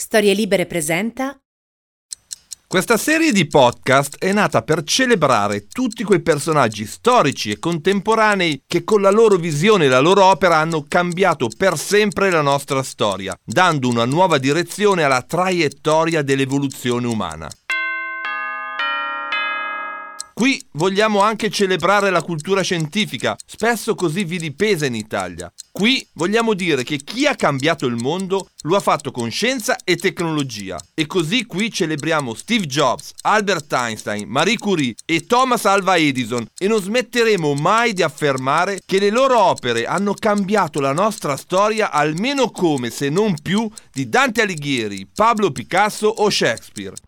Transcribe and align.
Storie 0.00 0.32
Libere 0.32 0.66
presenta 0.66 1.36
Questa 2.68 2.96
serie 2.96 3.32
di 3.32 3.48
podcast 3.48 4.16
è 4.18 4.32
nata 4.32 4.62
per 4.62 4.84
celebrare 4.84 5.66
tutti 5.66 6.04
quei 6.04 6.22
personaggi 6.22 6.86
storici 6.86 7.50
e 7.50 7.58
contemporanei 7.58 8.62
che 8.64 8.84
con 8.84 9.00
la 9.02 9.10
loro 9.10 9.34
visione 9.38 9.86
e 9.86 9.88
la 9.88 9.98
loro 9.98 10.24
opera 10.24 10.58
hanno 10.58 10.84
cambiato 10.86 11.48
per 11.48 11.76
sempre 11.76 12.30
la 12.30 12.42
nostra 12.42 12.84
storia, 12.84 13.36
dando 13.44 13.88
una 13.88 14.04
nuova 14.04 14.38
direzione 14.38 15.02
alla 15.02 15.22
traiettoria 15.22 16.22
dell'evoluzione 16.22 17.08
umana. 17.08 17.50
Qui 20.38 20.64
vogliamo 20.74 21.20
anche 21.20 21.50
celebrare 21.50 22.10
la 22.10 22.22
cultura 22.22 22.62
scientifica, 22.62 23.36
spesso 23.44 23.96
così 23.96 24.22
vilipesa 24.22 24.86
in 24.86 24.94
Italia. 24.94 25.52
Qui 25.72 26.06
vogliamo 26.12 26.54
dire 26.54 26.84
che 26.84 26.98
chi 26.98 27.26
ha 27.26 27.34
cambiato 27.34 27.86
il 27.86 27.96
mondo 27.96 28.50
lo 28.62 28.76
ha 28.76 28.80
fatto 28.80 29.10
con 29.10 29.32
scienza 29.32 29.76
e 29.82 29.96
tecnologia. 29.96 30.78
E 30.94 31.06
così 31.06 31.44
qui 31.44 31.72
celebriamo 31.72 32.34
Steve 32.34 32.66
Jobs, 32.66 33.14
Albert 33.22 33.72
Einstein, 33.72 34.28
Marie 34.28 34.58
Curie 34.58 34.94
e 35.04 35.26
Thomas 35.26 35.64
Alva 35.64 35.96
Edison 35.96 36.46
e 36.56 36.68
non 36.68 36.80
smetteremo 36.80 37.54
mai 37.54 37.92
di 37.92 38.04
affermare 38.04 38.78
che 38.86 39.00
le 39.00 39.10
loro 39.10 39.40
opere 39.40 39.86
hanno 39.86 40.14
cambiato 40.14 40.78
la 40.78 40.92
nostra 40.92 41.36
storia 41.36 41.90
almeno 41.90 42.52
come, 42.52 42.90
se 42.90 43.08
non 43.08 43.34
più, 43.42 43.68
di 43.92 44.08
Dante 44.08 44.42
Alighieri, 44.42 45.04
Pablo 45.12 45.50
Picasso 45.50 46.06
o 46.06 46.30
Shakespeare. 46.30 47.07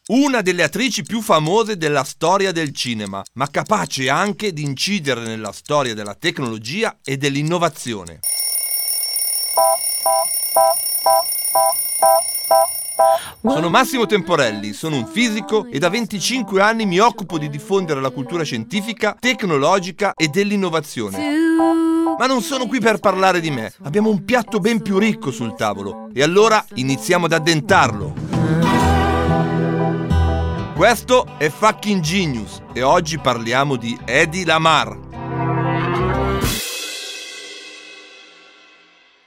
Una 0.13 0.41
delle 0.41 0.63
attrici 0.63 1.03
più 1.03 1.21
famose 1.21 1.77
della 1.77 2.03
storia 2.03 2.51
del 2.51 2.73
cinema, 2.73 3.23
ma 3.35 3.49
capace 3.49 4.09
anche 4.09 4.51
di 4.51 4.61
incidere 4.61 5.21
nella 5.21 5.53
storia 5.53 5.93
della 5.93 6.15
tecnologia 6.15 6.97
e 7.01 7.15
dell'innovazione. 7.15 8.19
Sono 13.41 13.69
Massimo 13.69 14.05
Temporelli, 14.05 14.73
sono 14.73 14.97
un 14.97 15.07
fisico 15.07 15.65
e 15.71 15.79
da 15.79 15.87
25 15.87 16.61
anni 16.61 16.85
mi 16.85 16.99
occupo 16.99 17.37
di 17.37 17.47
diffondere 17.47 18.01
la 18.01 18.09
cultura 18.09 18.43
scientifica, 18.43 19.15
tecnologica 19.17 20.11
e 20.13 20.27
dell'innovazione. 20.27 21.19
Ma 22.17 22.25
non 22.25 22.41
sono 22.41 22.67
qui 22.67 22.81
per 22.81 22.99
parlare 22.99 23.39
di 23.39 23.49
me, 23.49 23.71
abbiamo 23.83 24.09
un 24.09 24.25
piatto 24.25 24.59
ben 24.59 24.81
più 24.81 24.97
ricco 24.97 25.31
sul 25.31 25.55
tavolo 25.55 26.09
e 26.13 26.21
allora 26.21 26.63
iniziamo 26.73 27.27
ad 27.27 27.31
addentarlo. 27.31 28.30
Questo 30.81 31.37
è 31.37 31.47
Fucking 31.47 32.01
Genius 32.01 32.59
e 32.73 32.81
oggi 32.81 33.19
parliamo 33.19 33.75
di 33.75 33.95
Eddie 34.03 34.43
Lamar. 34.43 34.97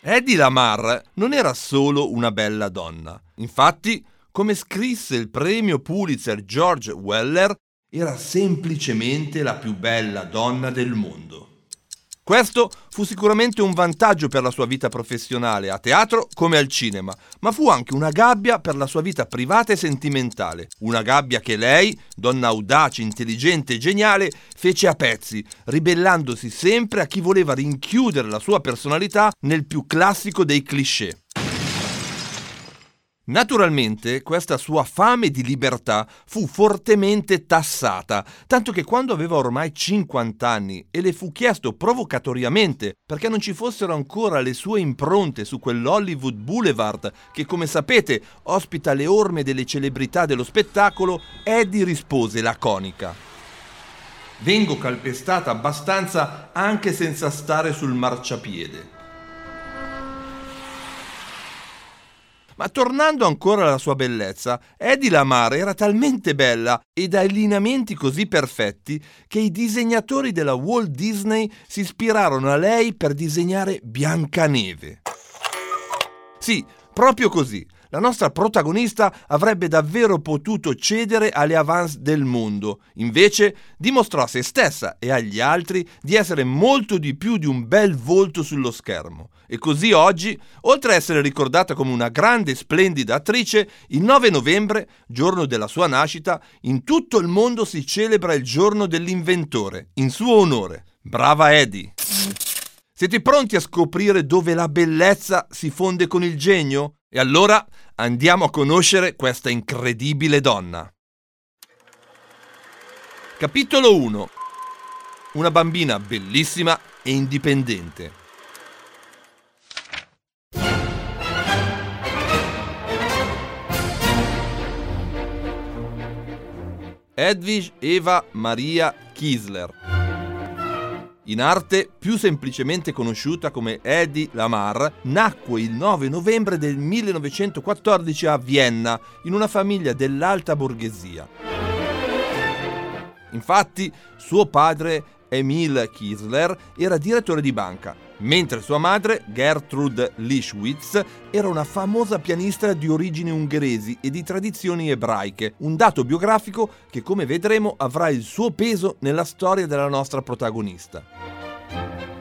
Eddie 0.00 0.34
Lamar 0.34 1.00
non 1.14 1.33
era 1.33 1.55
solo 1.55 2.11
una 2.11 2.33
bella 2.33 2.69
donna. 2.69 3.16
Infatti, 3.36 4.05
come 4.33 4.56
scrisse 4.56 5.14
il 5.14 5.30
premio 5.30 5.78
Pulitzer 5.78 6.44
George 6.44 6.91
Weller, 6.91 7.55
era 7.89 8.16
semplicemente 8.16 9.44
la 9.44 9.55
più 9.55 9.77
bella 9.77 10.24
donna 10.24 10.70
del 10.70 10.94
mondo. 10.94 11.53
Questo 12.24 12.70
fu 12.89 13.05
sicuramente 13.05 13.61
un 13.61 13.74
vantaggio 13.74 14.29
per 14.29 14.40
la 14.40 14.51
sua 14.51 14.64
vita 14.64 14.89
professionale, 14.89 15.68
a 15.68 15.79
teatro 15.79 16.27
come 16.33 16.57
al 16.57 16.68
cinema, 16.68 17.14
ma 17.40 17.52
fu 17.52 17.68
anche 17.68 17.92
una 17.92 18.08
gabbia 18.08 18.61
per 18.61 18.77
la 18.77 18.86
sua 18.86 19.02
vita 19.02 19.27
privata 19.27 19.74
e 19.74 19.77
sentimentale. 19.77 20.68
Una 20.79 21.02
gabbia 21.02 21.40
che 21.40 21.57
lei, 21.57 21.95
donna 22.17 22.46
audace, 22.46 23.02
intelligente 23.02 23.74
e 23.74 23.79
geniale, 23.79 24.33
fece 24.57 24.89
a 24.89 24.95
pezzi, 24.95 25.45
ribellandosi 25.64 26.48
sempre 26.48 27.02
a 27.02 27.07
chi 27.07 27.20
voleva 27.20 27.52
rinchiudere 27.52 28.30
la 28.30 28.39
sua 28.39 28.62
personalità 28.62 29.30
nel 29.41 29.67
più 29.67 29.85
classico 29.86 30.46
dei 30.46 30.62
cliché. 30.62 31.23
Naturalmente 33.27 34.20
questa 34.20 34.58
sua 34.58 34.85
fame 34.85 35.30
di 35.30 35.42
libertà 35.42 36.07
fu 36.27 36.46
fortemente 36.46 37.46
tassata, 37.46 38.23
tanto 38.46 38.70
che 38.70 38.85
quando 38.85 39.14
aveva 39.14 39.36
ormai 39.36 39.73
50 39.73 40.46
anni 40.46 40.86
e 40.90 41.01
le 41.01 41.14
fu 41.14 41.33
chiesto 41.33 41.73
provocatoriamente 41.73 42.92
perché 43.07 43.30
non 43.30 43.40
ci 43.40 43.55
fossero 43.55 43.95
ancora 43.95 44.42
le 44.42 44.52
sue 44.52 44.80
impronte 44.80 45.46
su 45.46 45.58
quell'Hollywood 45.58 46.35
Boulevard 46.35 47.11
che 47.33 47.46
come 47.46 47.67
sapete 47.67 48.20
ospita 48.42 48.92
le 48.92 49.07
orme 49.07 49.42
delle 49.42 49.64
celebrità 49.64 50.27
dello 50.27 50.45
spettacolo, 50.45 51.18
Eddie 51.45 51.85
rispose 51.85 52.42
laconica. 52.42 53.14
Vengo 54.41 54.77
calpestata 54.77 55.51
abbastanza 55.51 56.51
anche 56.52 56.92
senza 56.92 57.30
stare 57.30 57.73
sul 57.73 57.95
marciapiede. 57.95 58.93
Ma 62.57 62.69
tornando 62.69 63.27
ancora 63.27 63.63
alla 63.63 63.79
sua 63.79 63.95
bellezza, 63.95 64.61
Eddie 64.77 65.11
Lamar 65.11 65.55
era 65.55 65.75
talmente 65.75 66.35
bella 66.35 66.81
e 66.92 67.09
dai 67.09 67.29
lineamenti 67.29 67.95
così 67.95 68.27
perfetti 68.27 69.03
che 69.27 69.41
i 69.41 69.51
disegnatori 69.51 70.31
della 70.31 70.55
Walt 70.55 70.91
Disney 70.91 71.51
si 71.67 71.81
ispirarono 71.81 72.51
a 72.51 72.57
lei 72.57 72.95
per 72.95 73.13
disegnare 73.15 73.81
Biancaneve. 73.83 75.03
Sì, 76.39 76.65
proprio 76.92 77.29
così. 77.29 77.67
La 77.94 78.00
nostra 78.00 78.30
protagonista 78.30 79.14
avrebbe 79.28 79.68
davvero 79.68 80.18
potuto 80.18 80.74
cedere 80.74 81.30
alle 81.30 81.55
avance 81.55 81.98
del 82.00 82.24
mondo, 82.24 82.80
invece 82.94 83.55
dimostrò 83.78 84.24
a 84.24 84.27
se 84.27 84.42
stessa 84.42 84.96
e 84.98 85.12
agli 85.12 85.38
altri 85.38 85.88
di 86.02 86.16
essere 86.16 86.42
molto 86.42 86.98
di 86.98 87.14
più 87.14 87.36
di 87.36 87.46
un 87.46 87.68
bel 87.68 87.94
volto 87.94 88.42
sullo 88.42 88.72
schermo. 88.72 89.30
E 89.46 89.58
così 89.58 89.92
oggi, 89.92 90.36
oltre 90.62 90.90
a 90.90 90.96
essere 90.96 91.20
ricordata 91.20 91.74
come 91.74 91.92
una 91.92 92.08
grande 92.08 92.50
e 92.50 92.56
splendida 92.56 93.14
attrice, 93.14 93.68
il 93.90 94.02
9 94.02 94.28
novembre, 94.28 94.88
giorno 95.06 95.46
della 95.46 95.68
sua 95.68 95.86
nascita, 95.86 96.42
in 96.62 96.82
tutto 96.82 97.20
il 97.20 97.28
mondo 97.28 97.64
si 97.64 97.86
celebra 97.86 98.34
il 98.34 98.42
giorno 98.42 98.86
dell'inventore, 98.86 99.90
in 99.94 100.11
suo 100.11 100.34
onore. 100.34 100.82
Brava 101.00 101.55
Eddie! 101.55 101.92
Siete 102.92 103.22
pronti 103.22 103.55
a 103.55 103.61
scoprire 103.61 104.26
dove 104.26 104.55
la 104.55 104.68
bellezza 104.68 105.46
si 105.48 105.70
fonde 105.70 106.08
con 106.08 106.24
il 106.24 106.36
genio? 106.36 106.94
E 107.17 107.20
allora 107.20 107.64
andiamo 107.95 108.47
a 108.47 108.51
conoscere 108.51 109.14
questa 109.14 109.48
incredibile 109.48 110.41
donna. 110.41 110.92
Capitolo 113.39 113.97
1 113.97 114.30
Una 115.35 115.51
bambina 115.53 116.01
bellissima 116.01 116.77
e 117.05 117.13
indipendente. 117.13 118.13
Edwige 127.14 127.74
Eva 127.79 128.25
Maria 128.32 128.93
Kiesler. 129.12 130.04
In 131.29 131.40
arte 131.40 131.88
più 131.99 132.19
semplicemente 132.19 132.93
conosciuta 132.93 133.50
come 133.50 133.79
Eddie 133.81 134.29
Lamar, 134.32 135.00
nacque 135.05 135.62
il 135.62 135.70
9 135.70 136.11
novembre 136.11 136.58
del 136.58 136.76
1914 136.76 138.26
a 138.26 138.37
Vienna 138.37 139.00
in 139.23 139.32
una 139.32 139.49
famiglia 139.49 139.94
dell'alta 139.94 140.55
borghesia. 140.55 141.26
Infatti, 143.31 143.91
suo 144.17 144.44
padre 144.44 145.03
Emil 145.31 145.88
Kiesler 145.91 146.55
era 146.76 146.99
direttore 146.99 147.41
di 147.41 147.53
banca 147.55 147.97
mentre 148.19 148.61
sua 148.61 148.78
madre, 148.78 149.22
Gertrude 149.26 150.12
Lischwitz, 150.16 151.05
era 151.31 151.49
una 151.49 151.64
famosa 151.64 152.19
pianista 152.19 152.72
di 152.72 152.88
origini 152.88 153.31
ungheresi 153.31 153.99
e 154.00 154.11
di 154.11 154.22
tradizioni 154.22 154.90
ebraiche, 154.90 155.55
un 155.58 155.76
dato 155.76 156.05
biografico 156.05 156.70
che 156.90 157.02
come 157.02 157.26
vedremo 157.26 157.75
avrà 157.76 158.08
il 158.08 158.22
suo 158.22 158.50
peso 158.50 158.96
nella 159.00 159.25
storia 159.25 159.66
della 159.66 159.88
nostra 159.88 160.22
protagonista. 160.22 162.13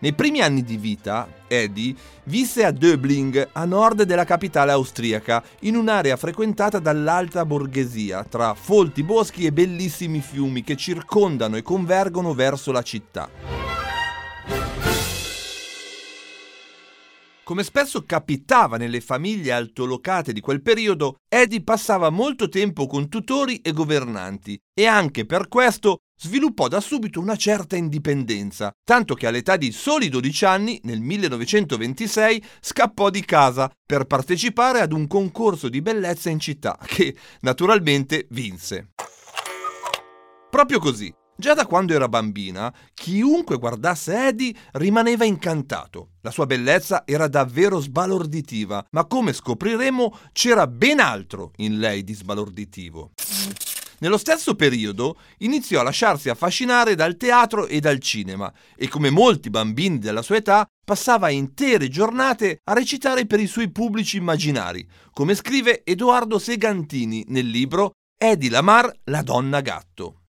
Nei 0.00 0.12
primi 0.12 0.40
anni 0.40 0.62
di 0.62 0.76
vita, 0.76 1.28
Eddie 1.48 1.92
visse 2.24 2.64
a 2.64 2.70
Döbling, 2.70 3.48
a 3.50 3.64
nord 3.64 4.04
della 4.04 4.24
capitale 4.24 4.70
austriaca, 4.70 5.42
in 5.62 5.74
un'area 5.74 6.16
frequentata 6.16 6.78
dall'alta 6.78 7.44
borghesia, 7.44 8.22
tra 8.22 8.54
folti 8.54 9.02
boschi 9.02 9.44
e 9.44 9.52
bellissimi 9.52 10.20
fiumi 10.20 10.62
che 10.62 10.76
circondano 10.76 11.56
e 11.56 11.62
convergono 11.62 12.32
verso 12.32 12.70
la 12.70 12.82
città. 12.82 13.28
Come 17.42 17.64
spesso 17.64 18.04
capitava 18.04 18.76
nelle 18.76 19.00
famiglie 19.00 19.50
altolocate 19.50 20.32
di 20.32 20.40
quel 20.40 20.62
periodo, 20.62 21.16
Eddie 21.28 21.64
passava 21.64 22.10
molto 22.10 22.48
tempo 22.48 22.86
con 22.86 23.08
tutori 23.08 23.62
e 23.62 23.72
governanti 23.72 24.56
e 24.78 24.86
anche 24.86 25.24
per 25.24 25.48
questo 25.48 26.02
sviluppò 26.18 26.68
da 26.68 26.80
subito 26.80 27.20
una 27.20 27.36
certa 27.36 27.76
indipendenza, 27.76 28.72
tanto 28.84 29.14
che 29.14 29.26
all'età 29.26 29.56
di 29.56 29.72
soli 29.72 30.08
12 30.08 30.44
anni, 30.44 30.80
nel 30.84 31.00
1926, 31.00 32.44
scappò 32.60 33.10
di 33.10 33.24
casa 33.24 33.70
per 33.86 34.04
partecipare 34.04 34.80
ad 34.80 34.92
un 34.92 35.06
concorso 35.06 35.68
di 35.68 35.80
bellezza 35.80 36.28
in 36.30 36.40
città, 36.40 36.78
che 36.84 37.14
naturalmente 37.40 38.26
vinse. 38.30 38.88
Proprio 40.50 40.78
così, 40.78 41.14
Già 41.40 41.54
da 41.54 41.66
quando 41.66 41.94
era 41.94 42.08
bambina, 42.08 42.74
chiunque 42.92 43.58
guardasse 43.58 44.26
Eddie 44.26 44.52
rimaneva 44.72 45.24
incantato. 45.24 46.14
La 46.22 46.32
sua 46.32 46.46
bellezza 46.46 47.04
era 47.06 47.28
davvero 47.28 47.78
sbalorditiva, 47.78 48.86
ma 48.90 49.04
come 49.04 49.32
scopriremo 49.32 50.18
c'era 50.32 50.66
ben 50.66 50.98
altro 50.98 51.52
in 51.58 51.78
lei 51.78 52.02
di 52.02 52.12
sbalorditivo. 52.12 53.12
Nello 54.00 54.16
stesso 54.16 54.54
periodo 54.54 55.16
iniziò 55.38 55.80
a 55.80 55.82
lasciarsi 55.82 56.28
affascinare 56.28 56.94
dal 56.94 57.16
teatro 57.16 57.66
e 57.66 57.80
dal 57.80 57.98
cinema 57.98 58.52
e 58.76 58.88
come 58.88 59.10
molti 59.10 59.50
bambini 59.50 59.98
della 59.98 60.22
sua 60.22 60.36
età 60.36 60.66
passava 60.84 61.30
intere 61.30 61.88
giornate 61.88 62.60
a 62.64 62.74
recitare 62.74 63.26
per 63.26 63.40
i 63.40 63.48
suoi 63.48 63.70
pubblici 63.70 64.16
immaginari, 64.16 64.88
come 65.12 65.34
scrive 65.34 65.82
Edoardo 65.84 66.38
Segantini 66.38 67.24
nel 67.28 67.46
libro 67.46 67.92
Eddie 68.16 68.50
Lamar, 68.50 68.92
la 69.04 69.22
donna 69.22 69.60
gatto. 69.60 70.22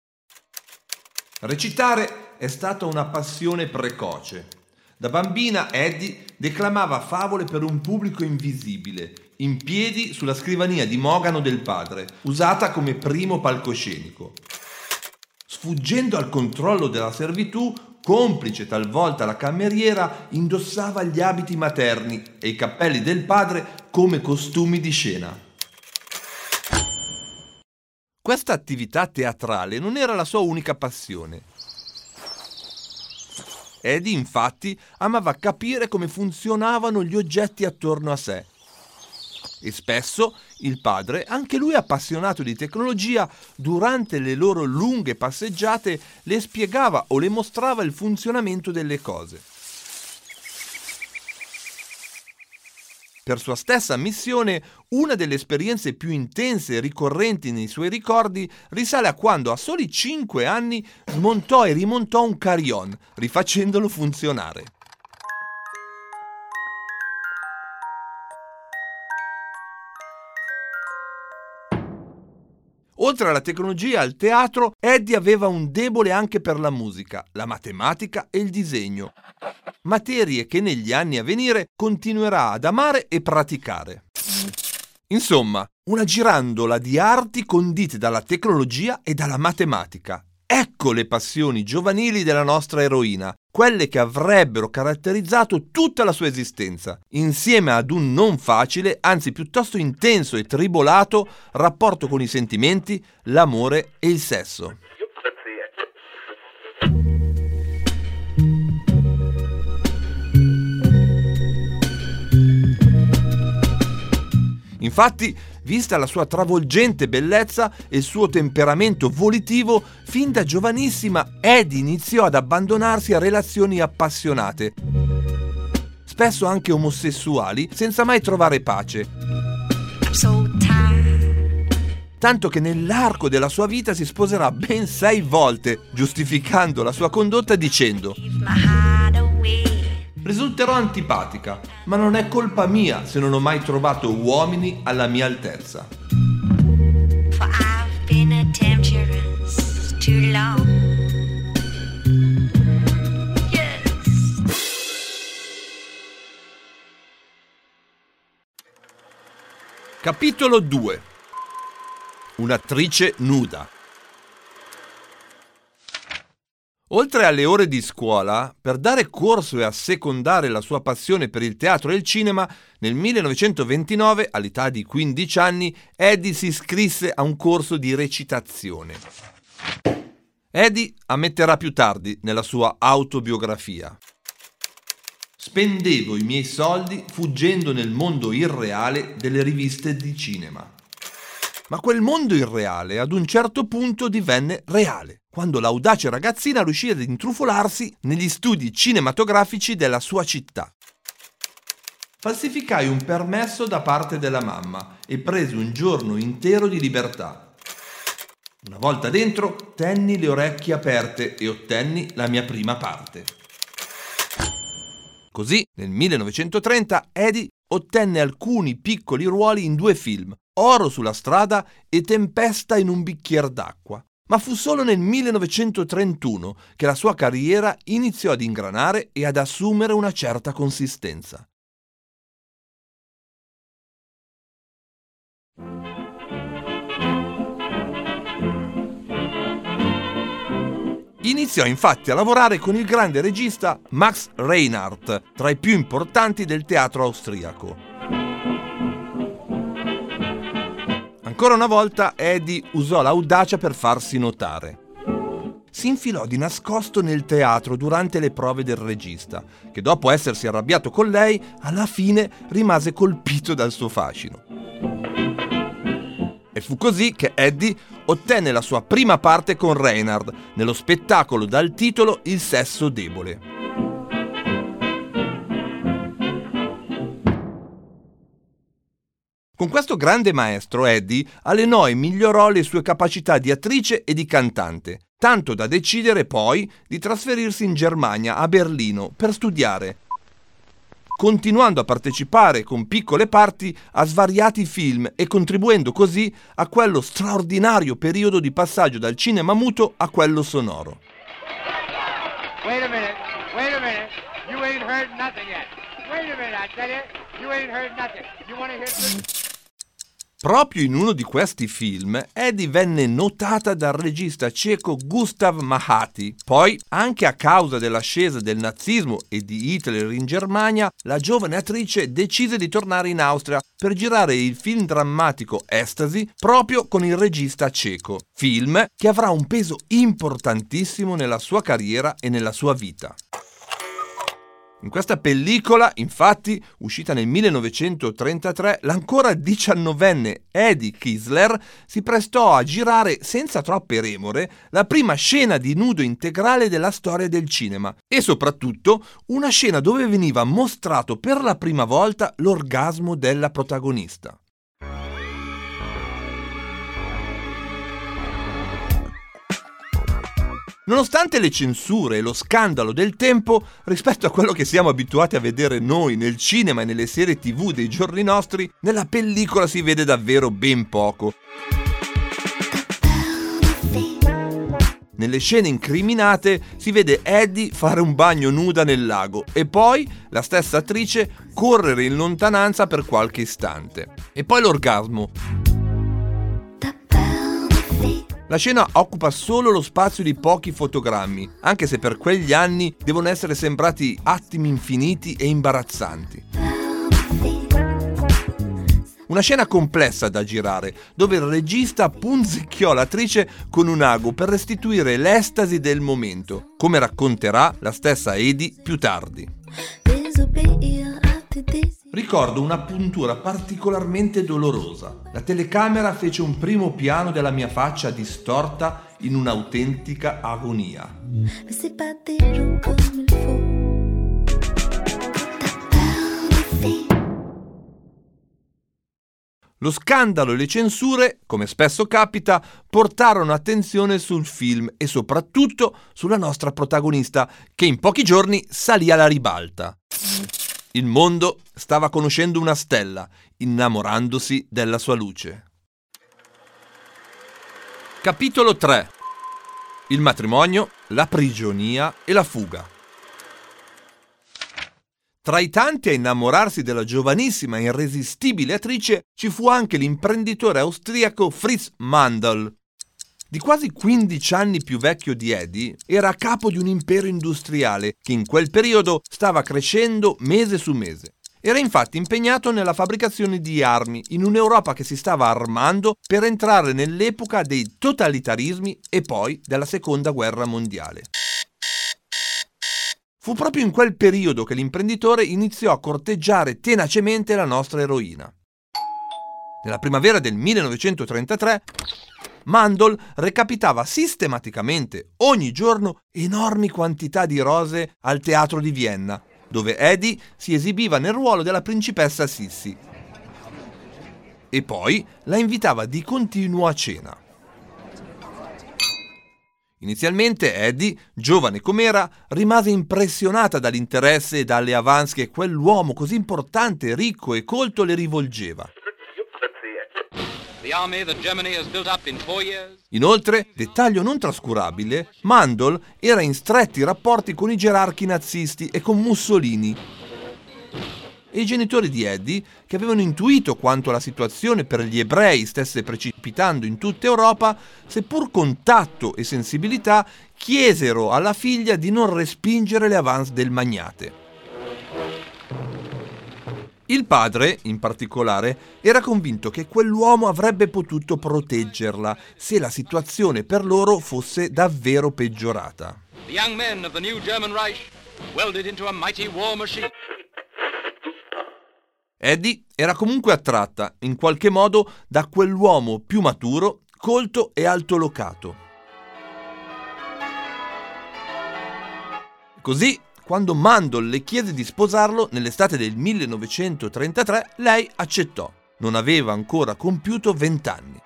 Recitare 1.41 2.37
è 2.38 2.49
stata 2.49 2.87
una 2.87 3.05
passione 3.05 3.69
precoce. 3.69 4.49
Da 4.97 5.11
bambina 5.11 5.73
Eddie 5.73 6.25
declamava 6.37 7.00
favole 7.00 7.44
per 7.44 7.62
un 7.62 7.81
pubblico 7.81 8.25
invisibile, 8.25 9.12
in 9.40 9.62
piedi 9.62 10.12
sulla 10.12 10.35
scrivania 10.35 10.85
di 10.85 10.96
Mogano 10.96 11.40
del 11.40 11.61
padre, 11.61 12.06
usata 12.23 12.73
come 12.73 12.94
primo 12.94 13.40
palcoscenico. 13.40 14.32
Sfuggendo 15.46 16.17
al 16.17 16.29
controllo 16.29 16.88
della 16.88 17.12
servitù, 17.12 17.73
complice 18.02 18.67
talvolta 18.67 19.25
la 19.26 19.37
cameriera, 19.37 20.26
indossava 20.31 21.05
gli 21.05 21.20
abiti 21.20 21.56
materni 21.56 22.20
e 22.40 22.49
i 22.49 22.56
cappelli 22.56 23.00
del 23.00 23.25
padre 23.25 23.87
come 23.90 24.20
costumi 24.20 24.81
di 24.81 24.90
scena. 24.90 25.46
Questa 28.20 28.52
attività 28.52 29.06
teatrale 29.06 29.79
non 29.79 29.96
era 29.96 30.14
la 30.14 30.25
sua 30.25 30.41
unica 30.41 30.75
passione. 30.75 31.43
Eddie 33.81 34.12
infatti 34.12 34.79
amava 34.99 35.32
capire 35.34 35.87
come 35.87 36.08
funzionavano 36.08 37.05
gli 37.05 37.14
oggetti 37.14 37.64
attorno 37.64 38.11
a 38.11 38.17
sé. 38.17 38.44
E 39.60 39.72
spesso 39.72 40.37
il 40.58 40.81
padre, 40.81 41.25
anche 41.25 41.56
lui 41.56 41.75
appassionato 41.75 42.43
di 42.43 42.55
tecnologia, 42.55 43.28
durante 43.56 44.19
le 44.19 44.34
loro 44.34 44.64
lunghe 44.64 45.14
passeggiate 45.14 46.00
le 46.25 46.40
spiegava 46.40 47.05
o 47.08 47.19
le 47.19 47.28
mostrava 47.28 47.82
il 47.82 47.93
funzionamento 47.93 48.70
delle 48.70 49.00
cose. 49.00 49.40
Per 53.28 53.38
sua 53.38 53.56
stessa 53.56 53.93
ammissione, 53.93 54.62
una 54.94 55.14
delle 55.14 55.34
esperienze 55.34 55.93
più 55.93 56.08
intense 56.08 56.76
e 56.76 56.81
ricorrenti 56.81 57.52
nei 57.52 57.66
suoi 57.66 57.90
ricordi 57.90 58.50
risale 58.70 59.06
a 59.06 59.12
quando 59.12 59.52
a 59.52 59.56
soli 59.56 59.90
5 59.90 60.46
anni 60.46 60.82
smontò 61.05 61.66
e 61.66 61.75
rimontò 61.75 62.25
un 62.25 62.38
carillon, 62.38 62.96
rifacendolo 63.16 63.87
funzionare. 63.90 64.77
Oltre 73.08 73.31
alla 73.31 73.40
tecnologia 73.40 74.00
e 74.00 74.02
al 74.02 74.16
teatro, 74.16 74.75
Eddie 74.78 75.16
aveva 75.16 75.46
un 75.46 75.72
debole 75.72 76.12
anche 76.12 76.43
per 76.43 76.60
la 76.60 76.69
musica, 76.69 77.25
la 77.32 77.46
matematica 77.46 78.26
e 78.28 78.38
il 78.38 78.50
disegno. 78.50 79.14
Materie 79.84 80.46
che 80.46 80.60
negli 80.60 80.93
anni 80.93 81.16
a 81.16 81.22
venire 81.22 81.69
continuerà 81.75 82.50
ad 82.50 82.66
amare 82.66 83.08
e 83.08 83.22
praticare. 83.22 84.05
Insomma, 85.06 85.66
una 85.88 86.05
girandola 86.05 86.76
di 86.76 86.99
arti 86.99 87.46
condite 87.46 87.96
dalla 87.96 88.20
tecnologia 88.20 89.00
e 89.02 89.14
dalla 89.14 89.38
matematica. 89.38 90.22
Ecco 90.44 90.93
le 90.93 91.06
passioni 91.06 91.62
giovanili 91.62 92.22
della 92.25 92.43
nostra 92.43 92.82
eroina, 92.82 93.34
quelle 93.58 93.88
che 93.88 93.99
avrebbero 93.99 94.69
caratterizzato 94.69 95.70
tutta 95.72 96.05
la 96.05 96.12
sua 96.12 96.28
esistenza, 96.28 96.96
insieme 97.14 97.72
ad 97.72 97.90
un 97.90 98.12
non 98.12 98.38
facile, 98.38 98.99
anzi 99.00 99.32
piuttosto 99.32 99.76
intenso 99.78 100.37
e 100.37 100.44
tribolato 100.44 101.26
rapporto 101.50 102.06
con 102.06 102.20
i 102.20 102.28
sentimenti, 102.28 103.05
l'amore 103.25 103.94
e 103.99 104.10
il 104.10 104.20
sesso. 104.20 104.76
Infatti, 114.78 115.37
vista 115.69 115.99
la 115.99 116.06
sua 116.06 116.25
travolgente 116.25 117.09
bellezza 117.09 117.70
e 117.91 117.99
il 117.99 118.03
suo 118.03 118.31
temperamento 118.31 119.11
volitivo, 119.11 119.82
fin 120.05 120.32
da 120.32 120.43
giovanissima 120.43 121.35
Eddie 121.43 121.79
iniziò 121.79 122.25
ad 122.25 122.35
abbandonarsi 122.35 123.12
a 123.12 123.19
relazioni 123.19 123.79
appassionate, 123.79 124.73
spesso 126.05 126.47
anche 126.47 126.73
omosessuali, 126.73 127.69
senza 127.70 128.05
mai 128.05 128.23
trovare 128.23 128.61
pace. 128.61 129.06
Tanto 132.19 132.49
che 132.49 132.61
nell'arco 132.61 133.29
della 133.29 133.50
sua 133.50 133.67
vita 133.67 133.93
si 133.93 134.06
sposerà 134.06 134.50
ben 134.50 134.87
sei 134.87 135.20
volte, 135.20 135.81
giustificando 135.93 136.82
la 136.82 136.93
sua 136.93 137.11
condotta 137.11 137.56
dicendo 137.56 138.15
Risulterò 140.28 140.75
antipatica, 140.75 141.58
ma 141.86 141.96
non 141.96 142.14
è 142.14 142.28
colpa 142.28 142.66
mia 142.66 143.06
se 143.06 143.19
non 143.19 143.32
ho 143.32 143.40
mai 143.40 143.60
trovato 143.60 144.12
uomini 144.12 144.82
alla 144.82 145.06
mia 145.06 145.25
altezza. 145.25 145.88
Capitolo 160.03 160.60
2 160.60 161.00
Un'attrice 162.36 163.14
nuda 163.17 163.78
Oltre 166.92 167.26
alle 167.26 167.44
ore 167.44 167.68
di 167.68 167.82
scuola, 167.82 168.54
per 168.58 168.78
dare 168.78 169.10
corso 169.10 169.58
e 169.58 169.62
assecondare 169.62 170.48
la 170.48 170.62
sua 170.62 170.80
passione 170.80 171.28
per 171.28 171.42
il 171.42 171.56
teatro 171.56 171.90
e 171.90 171.94
il 171.94 172.02
cinema, 172.02 172.48
nel 172.78 172.94
1929, 172.94 174.28
all'età 174.30 174.70
di 174.70 174.84
15 174.84 175.38
anni, 175.38 175.76
Eddie 175.94 176.32
si 176.32 176.46
iscrisse 176.46 177.10
a 177.10 177.22
un 177.22 177.36
corso 177.36 177.76
di 177.76 177.94
recitazione. 177.94 178.94
Eddie 180.50 180.94
ammetterà 181.06 181.58
più 181.58 181.74
tardi 181.74 182.18
nella 182.22 182.42
sua 182.42 182.76
autobiografia. 182.78 183.94
Spendevo 185.36 186.16
i 186.16 186.22
miei 186.22 186.44
soldi 186.44 187.04
fuggendo 187.12 187.74
nel 187.74 187.90
mondo 187.90 188.32
irreale 188.32 189.14
delle 189.18 189.42
riviste 189.42 189.94
di 189.94 190.16
cinema. 190.16 190.74
Ma 191.68 191.80
quel 191.80 192.00
mondo 192.00 192.34
irreale 192.34 192.98
ad 192.98 193.12
un 193.12 193.26
certo 193.26 193.66
punto 193.66 194.08
divenne 194.08 194.62
reale, 194.66 195.18
quando 195.31 195.61
l'audace 195.61 196.11
ragazzina 196.11 196.63
riuscì 196.63 196.91
ad 196.91 197.01
intrufolarsi 197.01 197.94
negli 198.03 198.29
studi 198.29 198.73
cinematografici 198.73 199.77
della 199.77 200.01
sua 200.01 200.25
città. 200.25 200.73
Falsificai 202.20 202.89
un 202.89 203.05
permesso 203.05 203.67
da 203.67 203.81
parte 203.81 204.19
della 204.19 204.43
mamma 204.43 204.99
e 205.06 205.19
presi 205.19 205.55
un 205.55 205.73
giorno 205.73 206.17
intero 206.17 206.67
di 206.67 206.81
libertà. 206.81 207.55
Una 208.67 208.79
volta 208.79 209.08
dentro, 209.08 209.73
tenni 209.77 210.19
le 210.19 210.29
orecchie 210.29 210.75
aperte 210.75 211.37
e 211.37 211.47
ottenni 211.47 212.11
la 212.15 212.27
mia 212.27 212.44
prima 212.44 212.77
parte. 212.77 213.25
Così, 215.31 215.65
nel 215.77 215.91
1930, 215.91 217.11
Eddie 217.13 217.49
ottenne 217.69 218.19
alcuni 218.19 218.77
piccoli 218.77 219.25
ruoli 219.25 219.65
in 219.65 219.77
due 219.77 219.94
film, 219.94 220.35
Oro 220.58 220.89
sulla 220.89 221.13
strada 221.13 221.65
e 221.89 222.01
Tempesta 222.01 222.77
in 222.77 222.89
un 222.89 223.05
bicchier 223.05 223.49
d'acqua. 223.49 224.05
Ma 224.29 224.39
fu 224.39 224.55
solo 224.55 224.85
nel 224.85 224.99
1931 224.99 226.56
che 226.77 226.87
la 226.87 226.94
sua 226.94 227.15
carriera 227.15 227.77
iniziò 227.85 228.32
ad 228.32 228.43
ingranare 228.43 229.11
e 229.13 229.25
ad 229.25 229.37
assumere 229.37 229.93
una 229.93 230.13
certa 230.13 230.53
consistenza. 230.53 231.47
Iniziò 241.23 241.67
infatti 241.67 242.11
a 242.11 242.15
lavorare 242.15 242.58
con 242.58 242.75
il 242.75 242.85
grande 242.85 243.20
regista 243.20 243.79
Max 243.91 244.31
Reinhardt, 244.35 245.23
tra 245.35 245.51
i 245.51 245.56
più 245.56 245.73
importanti 245.73 246.44
del 246.44 246.65
teatro 246.65 247.05
austriaco. 247.05 248.28
Ancora 251.40 251.54
una 251.54 251.68
volta 251.72 252.14
Eddie 252.16 252.64
usò 252.72 253.00
l'audacia 253.00 253.58
per 253.58 253.72
farsi 253.72 254.18
notare 254.18 254.86
si 255.70 255.86
infilò 255.86 256.26
di 256.26 256.36
nascosto 256.36 257.00
nel 257.00 257.26
teatro 257.26 257.76
durante 257.76 258.18
le 258.18 258.32
prove 258.32 258.64
del 258.64 258.74
regista, 258.74 259.44
che 259.70 259.80
dopo 259.80 260.10
essersi 260.10 260.48
arrabbiato 260.48 260.90
con 260.90 261.08
lei, 261.08 261.40
alla 261.60 261.86
fine 261.86 262.28
rimase 262.48 262.92
colpito 262.92 263.54
dal 263.54 263.70
suo 263.70 263.88
fascino. 263.88 264.42
E 266.52 266.60
fu 266.60 266.76
così 266.76 267.12
che 267.12 267.30
Eddie 267.36 267.76
ottenne 268.06 268.50
la 268.50 268.60
sua 268.60 268.82
prima 268.82 269.18
parte 269.18 269.54
con 269.54 269.74
Reinhard 269.74 270.34
nello 270.54 270.72
spettacolo 270.72 271.44
dal 271.44 271.72
titolo 271.72 272.18
Il 272.24 272.40
sesso 272.40 272.88
debole. 272.88 273.57
Con 279.58 279.70
questo 279.70 279.96
grande 279.96 280.32
maestro 280.32 280.84
Eddie 280.86 281.27
allenò 281.43 281.88
e 281.88 281.94
migliorò 281.94 282.48
le 282.48 282.62
sue 282.62 282.81
capacità 282.81 283.38
di 283.38 283.50
attrice 283.50 284.05
e 284.05 284.15
di 284.15 284.24
cantante, 284.24 285.00
tanto 285.19 285.53
da 285.55 285.67
decidere 285.67 286.27
poi 286.27 286.70
di 286.86 287.00
trasferirsi 287.00 287.65
in 287.65 287.74
Germania, 287.74 288.36
a 288.36 288.46
Berlino, 288.46 289.10
per 289.17 289.32
studiare, 289.32 289.96
continuando 291.08 291.81
a 291.81 291.84
partecipare 291.84 292.62
con 292.62 292.86
piccole 292.86 293.27
parti 293.27 293.77
a 293.94 294.05
svariati 294.05 294.65
film 294.65 295.10
e 295.17 295.27
contribuendo 295.27 295.91
così 295.91 296.32
a 296.55 296.69
quello 296.69 297.00
straordinario 297.00 297.96
periodo 297.96 298.38
di 298.38 298.53
passaggio 298.53 299.00
dal 299.00 299.17
cinema 299.17 299.55
muto 299.55 299.94
a 299.96 300.08
quello 300.08 300.44
sonoro. 300.44 301.00
Wait 302.65 302.81
a 302.81 302.88
minute, 302.88 303.17
wait 303.56 303.74
a 303.74 303.81
minute, 303.81 304.08
you 304.48 304.62
ain't 304.62 304.84
heard 304.84 305.10
nothing 305.19 305.48
yet. 305.48 305.67
Wait 306.08 306.31
a 306.31 306.36
minute, 306.36 306.55
I 306.55 306.69
tell 306.77 306.88
you, 306.88 307.03
you 307.41 307.50
ain't 307.50 307.72
heard 307.72 307.91
nothing. 307.96 308.22
You 308.46 308.56
wanna 308.56 308.74
hear... 308.74 309.37
Proprio 310.48 310.82
in 310.82 310.94
uno 310.94 311.12
di 311.12 311.24
questi 311.24 311.69
film 311.69 312.19
Eddie 312.32 312.69
venne 312.69 313.06
notata 313.06 313.74
dal 313.74 313.93
regista 313.93 314.50
ceco 314.50 314.96
Gustav 314.96 315.60
Mahati. 315.60 316.36
Poi, 316.43 316.81
anche 316.88 317.26
a 317.26 317.34
causa 317.34 317.78
dell'ascesa 317.78 318.40
del 318.40 318.56
nazismo 318.56 319.19
e 319.28 319.43
di 319.43 319.74
Hitler 319.74 320.10
in 320.10 320.24
Germania, 320.24 320.88
la 321.02 321.19
giovane 321.19 321.55
attrice 321.55 322.12
decise 322.12 322.56
di 322.56 322.70
tornare 322.70 323.10
in 323.10 323.20
Austria 323.20 323.60
per 323.76 323.93
girare 323.93 324.36
il 324.36 324.56
film 324.56 324.86
drammatico 324.86 325.64
Ecstasy 325.67 326.26
proprio 326.38 326.88
con 326.88 327.05
il 327.05 327.19
regista 327.19 327.69
ceco. 327.69 328.19
Film 328.34 328.86
che 328.96 329.08
avrà 329.08 329.28
un 329.28 329.46
peso 329.46 329.76
importantissimo 329.88 331.14
nella 331.14 331.38
sua 331.38 331.60
carriera 331.60 332.14
e 332.19 332.31
nella 332.31 332.52
sua 332.52 332.72
vita. 332.72 333.14
In 334.82 334.91
questa 334.91 335.17
pellicola, 335.17 335.91
infatti, 335.94 336.63
uscita 336.79 337.13
nel 337.13 337.27
1933, 337.27 338.79
l'ancora 338.82 339.35
diciannovenne 339.35 340.43
Eddie 340.53 340.93
Kisler 340.93 341.61
si 341.85 342.01
prestò 342.03 342.55
a 342.55 342.63
girare 342.63 343.19
senza 343.20 343.61
troppe 343.61 344.01
remore 344.01 344.49
la 344.70 344.85
prima 344.85 345.15
scena 345.15 345.56
di 345.56 345.75
nudo 345.75 346.01
integrale 346.03 346.69
della 346.69 346.93
storia 346.93 347.29
del 347.29 347.49
cinema 347.49 347.93
e 348.06 348.20
soprattutto 348.20 349.05
una 349.27 349.49
scena 349.49 349.81
dove 349.81 350.06
veniva 350.06 350.44
mostrato 350.44 351.17
per 351.17 351.43
la 351.43 351.56
prima 351.56 351.85
volta 351.85 352.32
l'orgasmo 352.37 353.17
della 353.17 353.51
protagonista. 353.51 354.39
Nonostante 360.88 361.38
le 361.38 361.50
censure 361.50 362.16
e 362.16 362.20
lo 362.22 362.32
scandalo 362.32 362.94
del 362.94 363.14
tempo, 363.14 363.62
rispetto 363.84 364.26
a 364.26 364.30
quello 364.30 364.52
che 364.52 364.64
siamo 364.64 364.88
abituati 364.88 365.36
a 365.36 365.40
vedere 365.40 365.80
noi 365.80 366.16
nel 366.16 366.38
cinema 366.38 366.80
e 366.80 366.86
nelle 366.86 367.06
serie 367.06 367.38
tv 367.38 367.72
dei 367.72 367.88
giorni 367.88 368.22
nostri, 368.22 368.70
nella 368.80 369.04
pellicola 369.04 369.66
si 369.66 369.82
vede 369.82 370.04
davvero 370.04 370.50
ben 370.50 370.88
poco. 370.88 371.34
Nelle 375.16 375.38
scene 375.38 375.68
incriminate 375.68 376.62
si 376.78 376.90
vede 376.90 377.20
Eddie 377.22 377.70
fare 377.70 378.00
un 378.00 378.14
bagno 378.14 378.48
nuda 378.48 378.82
nel 378.82 379.04
lago 379.04 379.44
e 379.52 379.66
poi 379.66 380.10
la 380.30 380.40
stessa 380.40 380.78
attrice 380.78 381.30
correre 381.52 382.04
in 382.04 382.16
lontananza 382.16 382.86
per 382.86 383.04
qualche 383.04 383.42
istante. 383.42 384.06
E 384.32 384.44
poi 384.44 384.62
l'orgasmo. 384.62 385.78
La 388.50 388.56
scena 388.56 388.86
occupa 388.93 389.31
solo 389.31 389.70
lo 389.70 389.82
spazio 389.82 390.24
di 390.24 390.34
pochi 390.34 390.72
fotogrammi, 390.72 391.50
anche 391.60 391.86
se 391.86 391.98
per 391.98 392.17
quegli 392.17 392.55
anni 392.55 392.94
devono 393.05 393.28
essere 393.28 393.55
sembrati 393.55 394.19
attimi 394.22 394.69
infiniti 394.69 395.34
e 395.34 395.46
imbarazzanti. 395.46 396.44
Una 399.26 399.40
scena 399.43 399.67
complessa 399.67 400.31
da 400.31 400.43
girare, 400.44 400.94
dove 401.14 401.36
il 401.36 401.43
regista 401.43 402.08
punzecchiò 402.08 402.94
l'attrice 402.94 403.46
con 403.69 403.86
un 403.86 404.00
ago 404.00 404.32
per 404.32 404.48
restituire 404.48 405.19
l'estasi 405.19 405.78
del 405.78 406.00
momento, 406.00 406.72
come 406.78 406.98
racconterà 406.98 407.74
la 407.81 407.93
stessa 407.93 408.34
Edi 408.34 408.74
più 408.82 408.96
tardi. 408.96 409.46
Ricordo 412.10 412.62
una 412.62 412.79
puntura 412.79 413.36
particolarmente 413.36 414.43
dolorosa. 414.43 415.20
La 415.31 415.43
telecamera 415.43 416.15
fece 416.15 416.41
un 416.41 416.56
primo 416.56 416.94
piano 416.94 417.31
della 417.31 417.50
mia 417.50 417.69
faccia 417.69 418.10
distorta 418.10 419.08
in 419.20 419.34
un'autentica 419.34 420.41
agonia. 420.41 421.06
Lo 429.81 429.91
scandalo 429.91 430.53
e 430.53 430.56
le 430.56 430.67
censure, 430.67 431.41
come 431.44 431.67
spesso 431.67 432.06
capita, 432.06 432.65
portarono 432.88 433.53
attenzione 433.53 434.19
sul 434.19 434.46
film 434.46 434.88
e 434.96 435.06
soprattutto 435.06 435.94
sulla 436.15 436.38
nostra 436.38 436.72
protagonista, 436.72 437.48
che 437.74 437.84
in 437.84 438.00
pochi 438.00 438.22
giorni 438.22 438.65
salì 438.67 439.10
alla 439.10 439.27
ribalta. 439.27 439.94
Il 440.92 441.04
mondo 441.04 441.60
stava 441.74 442.08
conoscendo 442.08 442.58
una 442.60 442.74
stella, 442.74 443.28
innamorandosi 443.58 444.66
della 444.70 444.98
sua 444.98 445.14
luce. 445.14 445.64
Capitolo 448.22 448.76
3 448.76 449.10
Il 450.08 450.20
matrimonio, 450.20 450.90
la 451.08 451.26
prigionia 451.26 452.14
e 452.24 452.32
la 452.32 452.42
fuga. 452.42 452.88
Tra 455.42 455.60
i 455.60 455.68
tanti 455.68 456.08
a 456.08 456.12
innamorarsi 456.12 456.82
della 456.82 457.04
giovanissima 457.04 457.78
e 457.78 457.82
irresistibile 457.82 458.74
attrice 458.74 459.24
ci 459.34 459.50
fu 459.50 459.68
anche 459.68 459.96
l'imprenditore 459.98 460.78
austriaco 460.80 461.50
Fritz 461.50 461.92
Mandel, 461.98 462.74
di 463.50 463.58
quasi 463.58 463.90
15 463.90 464.55
anni 464.55 464.82
più 464.82 464.98
vecchio 464.98 465.34
di 465.34 465.52
Eddie, 465.52 465.96
era 466.05 466.28
a 466.28 466.34
capo 466.34 466.70
di 466.70 466.76
un 466.76 466.86
impero 466.86 467.26
industriale 467.26 468.17
che 468.20 468.32
in 468.32 468.44
quel 468.44 468.69
periodo 468.69 469.22
stava 469.26 469.62
crescendo 469.62 470.36
mese 470.40 470.76
su 470.76 470.93
mese. 470.93 471.36
Era 471.60 471.78
infatti 471.78 472.19
impegnato 472.19 472.70
nella 472.70 472.93
fabbricazione 472.93 473.60
di 473.60 473.82
armi 473.82 474.22
in 474.28 474.44
un'Europa 474.44 474.93
che 474.93 475.02
si 475.02 475.17
stava 475.17 475.48
armando 475.48 476.17
per 476.26 476.44
entrare 476.44 476.93
nell'epoca 476.93 477.62
dei 477.62 477.96
totalitarismi 477.98 479.00
e 479.08 479.22
poi 479.22 479.60
della 479.64 479.86
seconda 479.86 480.31
guerra 480.31 480.67
mondiale. 480.67 481.22
Fu 483.40 483.55
proprio 483.55 483.82
in 483.82 483.90
quel 483.90 484.14
periodo 484.14 484.62
che 484.64 484.74
l'imprenditore 484.74 485.43
iniziò 485.43 485.90
a 485.90 486.00
corteggiare 486.00 486.81
tenacemente 486.81 487.56
la 487.56 487.64
nostra 487.64 488.02
eroina. 488.02 488.52
Nella 489.84 489.98
primavera 489.98 490.38
del 490.38 490.55
1933 490.55 491.82
Mandel 492.69 493.19
recapitava 493.37 494.05
sistematicamente 494.05 495.31
ogni 495.39 495.72
giorno 495.72 496.20
enormi 496.31 496.91
quantità 496.91 497.46
di 497.46 497.58
rose 497.60 498.17
al 498.20 498.41
teatro 498.41 498.81
di 498.81 498.91
Vienna, 498.91 499.43
dove 499.69 499.96
Eddie 499.96 500.39
si 500.56 500.75
esibiva 500.75 501.19
nel 501.19 501.32
ruolo 501.32 501.63
della 501.63 501.81
principessa 501.81 502.46
Sissi. 502.46 502.94
E 504.69 504.82
poi 504.82 505.27
la 505.44 505.56
invitava 505.56 506.05
di 506.05 506.22
continuo 506.22 506.87
a 506.87 506.93
cena. 506.93 507.37
Inizialmente 510.01 510.75
Eddie, 510.75 511.17
giovane 511.32 511.81
com'era, 511.81 512.31
rimase 512.48 512.90
impressionata 512.90 513.79
dall'interesse 513.79 514.59
e 514.59 514.64
dalle 514.64 514.94
avance 514.94 515.35
che 515.35 515.48
quell'uomo 515.48 516.12
così 516.12 516.35
importante, 516.35 517.14
ricco 517.14 517.55
e 517.55 517.64
colto 517.64 518.05
le 518.05 518.14
rivolgeva. 518.14 518.88
Inoltre, 523.11 523.66
dettaglio 523.74 524.22
non 524.22 524.38
trascurabile, 524.38 525.28
Mandel 525.42 526.00
era 526.18 526.40
in 526.40 526.54
stretti 526.54 527.04
rapporti 527.04 527.54
con 527.54 527.70
i 527.70 527.76
gerarchi 527.76 528.24
nazisti 528.24 528.88
e 528.88 529.00
con 529.00 529.20
Mussolini. 529.20 529.96
e 531.50 531.61
i 531.61 531.66
genitori 531.66 532.09
di 532.09 532.24
Eddie, 532.24 532.62
che 532.87 532.96
avevano 532.96 533.20
intuito 533.20 533.74
quanto 533.74 534.11
la 534.11 534.20
situazione 534.20 534.85
per 534.85 535.02
gli 535.02 535.18
ebrei 535.18 535.66
stesse 535.66 536.02
precipitando 536.02 536.87
in 536.87 536.98
tutta 536.98 537.26
Europa, 537.26 537.76
seppur 538.07 538.50
con 538.50 538.83
tatto 538.83 539.35
e 539.35 539.44
sensibilità, 539.44 540.26
chiesero 540.57 541.33
alla 541.33 541.52
figlia 541.52 541.96
di 541.96 542.11
non 542.11 542.33
respingere 542.33 543.09
le 543.09 543.16
avance 543.16 543.52
del 543.52 543.70
magnate. 543.70 544.47
Il 547.11 547.24
padre, 547.24 547.79
in 547.85 547.98
particolare, 547.98 548.98
era 549.00 549.22
convinto 549.22 549.70
che 549.70 549.87
quell'uomo 549.87 550.46
avrebbe 550.46 550.88
potuto 550.88 551.38
proteggerla 551.38 552.37
se 552.55 552.79
la 552.79 552.90
situazione 552.90 553.64
per 553.64 553.83
loro 553.83 554.18
fosse 554.18 554.68
davvero 554.68 555.31
peggiorata. 555.31 556.20
The 556.44 556.53
young 556.53 556.77
men 556.77 557.05
of 557.07 557.12
the 557.12 557.20
new 557.20 557.40
German 557.40 557.72
Reich 557.72 558.11
welded 558.55 558.85
into 558.85 559.07
a 559.07 559.12
mighty 559.12 559.46
war 559.46 559.74
machine. 559.74 560.11
Eddie 562.37 562.85
era 562.94 563.14
comunque 563.14 563.55
attratta, 563.55 564.14
in 564.20 564.37
qualche 564.37 564.68
modo, 564.68 565.11
da 565.27 565.46
quell'uomo 565.46 566.20
più 566.20 566.42
maturo, 566.42 567.05
colto 567.16 567.70
e 567.72 567.87
altolocato. 567.87 568.77
Così 572.83 573.18
quando 573.48 573.74
Mandel 573.74 574.28
le 574.28 574.44
chiese 574.44 574.74
di 574.74 574.85
sposarlo 574.85 575.48
nell'estate 575.52 575.96
del 575.96 576.14
1933, 576.14 577.70
lei 577.76 578.07
accettò. 578.16 578.70
Non 578.98 579.14
aveva 579.14 579.55
ancora 579.55 579.94
compiuto 579.94 580.52
vent'anni. 580.52 581.18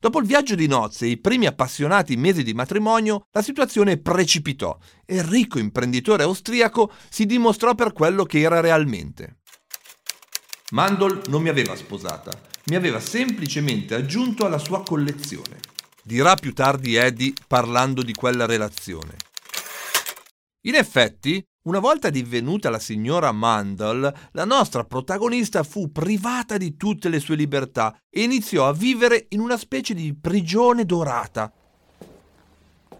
Dopo 0.00 0.18
il 0.18 0.24
viaggio 0.24 0.54
di 0.54 0.66
nozze 0.66 1.04
e 1.04 1.10
i 1.10 1.18
primi 1.18 1.44
appassionati 1.44 2.16
mesi 2.16 2.42
di 2.42 2.54
matrimonio, 2.54 3.26
la 3.32 3.42
situazione 3.42 3.98
precipitò 3.98 4.78
e 5.04 5.16
il 5.16 5.24
ricco 5.24 5.58
imprenditore 5.58 6.22
austriaco 6.22 6.90
si 7.10 7.26
dimostrò 7.26 7.74
per 7.74 7.92
quello 7.92 8.24
che 8.24 8.40
era 8.40 8.60
realmente. 8.60 9.40
Mandel 10.70 11.20
non 11.28 11.42
mi 11.42 11.50
aveva 11.50 11.76
sposata, 11.76 12.30
mi 12.68 12.76
aveva 12.76 12.98
semplicemente 12.98 13.94
aggiunto 13.94 14.46
alla 14.46 14.58
sua 14.58 14.82
collezione 14.82 15.74
dirà 16.06 16.36
più 16.36 16.54
tardi 16.54 16.94
Eddie 16.94 17.32
parlando 17.48 18.00
di 18.00 18.14
quella 18.14 18.46
relazione. 18.46 19.16
In 20.66 20.76
effetti, 20.76 21.44
una 21.62 21.80
volta 21.80 22.10
divenuta 22.10 22.70
la 22.70 22.78
signora 22.78 23.32
Mandel, 23.32 24.14
la 24.30 24.44
nostra 24.44 24.84
protagonista 24.84 25.64
fu 25.64 25.90
privata 25.90 26.56
di 26.58 26.76
tutte 26.76 27.08
le 27.08 27.18
sue 27.18 27.34
libertà 27.34 27.98
e 28.08 28.22
iniziò 28.22 28.68
a 28.68 28.72
vivere 28.72 29.26
in 29.30 29.40
una 29.40 29.56
specie 29.56 29.94
di 29.94 30.14
prigione 30.14 30.84
dorata, 30.84 31.52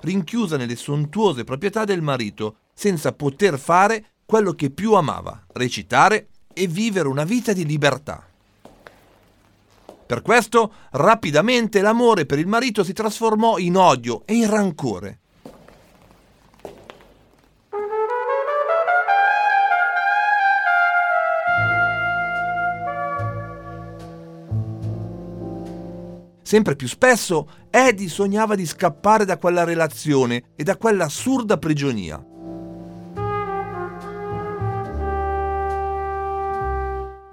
rinchiusa 0.00 0.56
nelle 0.56 0.74
sontuose 0.74 1.44
proprietà 1.44 1.84
del 1.84 2.02
marito, 2.02 2.56
senza 2.74 3.12
poter 3.12 3.56
fare 3.56 4.14
quello 4.24 4.52
che 4.52 4.70
più 4.70 4.94
amava, 4.94 5.46
recitare 5.52 6.28
e 6.52 6.66
vivere 6.66 7.06
una 7.06 7.24
vita 7.24 7.52
di 7.52 7.64
libertà. 7.64 8.35
Per 10.06 10.22
questo, 10.22 10.72
rapidamente 10.92 11.80
l'amore 11.80 12.26
per 12.26 12.38
il 12.38 12.46
marito 12.46 12.84
si 12.84 12.92
trasformò 12.92 13.58
in 13.58 13.76
odio 13.76 14.22
e 14.24 14.34
in 14.34 14.48
rancore. 14.48 15.18
Sempre 26.42 26.76
più 26.76 26.86
spesso 26.86 27.48
Eddie 27.70 28.08
sognava 28.08 28.54
di 28.54 28.64
scappare 28.64 29.24
da 29.24 29.36
quella 29.36 29.64
relazione 29.64 30.50
e 30.54 30.62
da 30.62 30.76
quella 30.76 31.06
assurda 31.06 31.58
prigionia. 31.58 32.24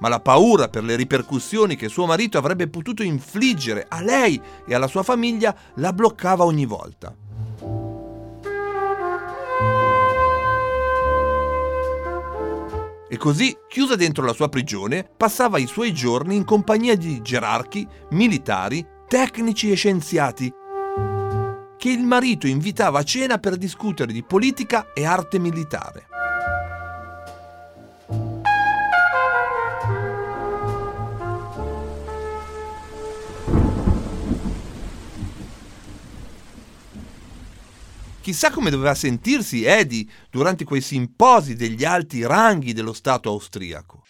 Ma 0.03 0.09
la 0.09 0.19
paura 0.19 0.67
per 0.67 0.83
le 0.83 0.97
ripercussioni 0.97 1.77
che 1.77 1.87
suo 1.87 2.05
marito 2.05 2.37
avrebbe 2.37 2.67
potuto 2.67 3.03
infliggere 3.03 3.85
a 3.87 4.01
lei 4.01 4.39
e 4.67 4.75
alla 4.75 4.87
sua 4.87 5.01
famiglia 5.01 5.55
la 5.75 5.93
bloccava 5.93 6.43
ogni 6.43 6.65
volta. 6.65 7.15
E 13.07 13.17
così, 13.17 13.55
chiusa 13.69 13.95
dentro 13.95 14.25
la 14.25 14.33
sua 14.33 14.49
prigione, 14.49 15.09
passava 15.15 15.57
i 15.57 15.67
suoi 15.67 15.93
giorni 15.93 16.35
in 16.35 16.43
compagnia 16.43 16.97
di 16.97 17.21
gerarchi, 17.21 17.87
militari, 18.09 18.85
tecnici 19.07 19.71
e 19.71 19.75
scienziati, 19.75 20.51
che 21.77 21.89
il 21.89 22.03
marito 22.03 22.45
invitava 22.45 22.99
a 22.99 23.03
cena 23.03 23.37
per 23.37 23.55
discutere 23.55 24.11
di 24.11 24.23
politica 24.23 24.91
e 24.93 25.05
arte 25.05 25.39
militare. 25.39 26.07
Chissà 38.23 38.51
come 38.51 38.69
doveva 38.69 38.95
sentirsi 38.95 39.65
Eddie 39.65 40.07
durante 40.31 40.63
quei 40.63 40.79
simposi 40.79 41.55
degli 41.55 41.83
alti 41.83 42.25
ranghi 42.25 42.71
dello 42.71 42.93
Stato 42.93 43.27
austriaco. 43.27 44.05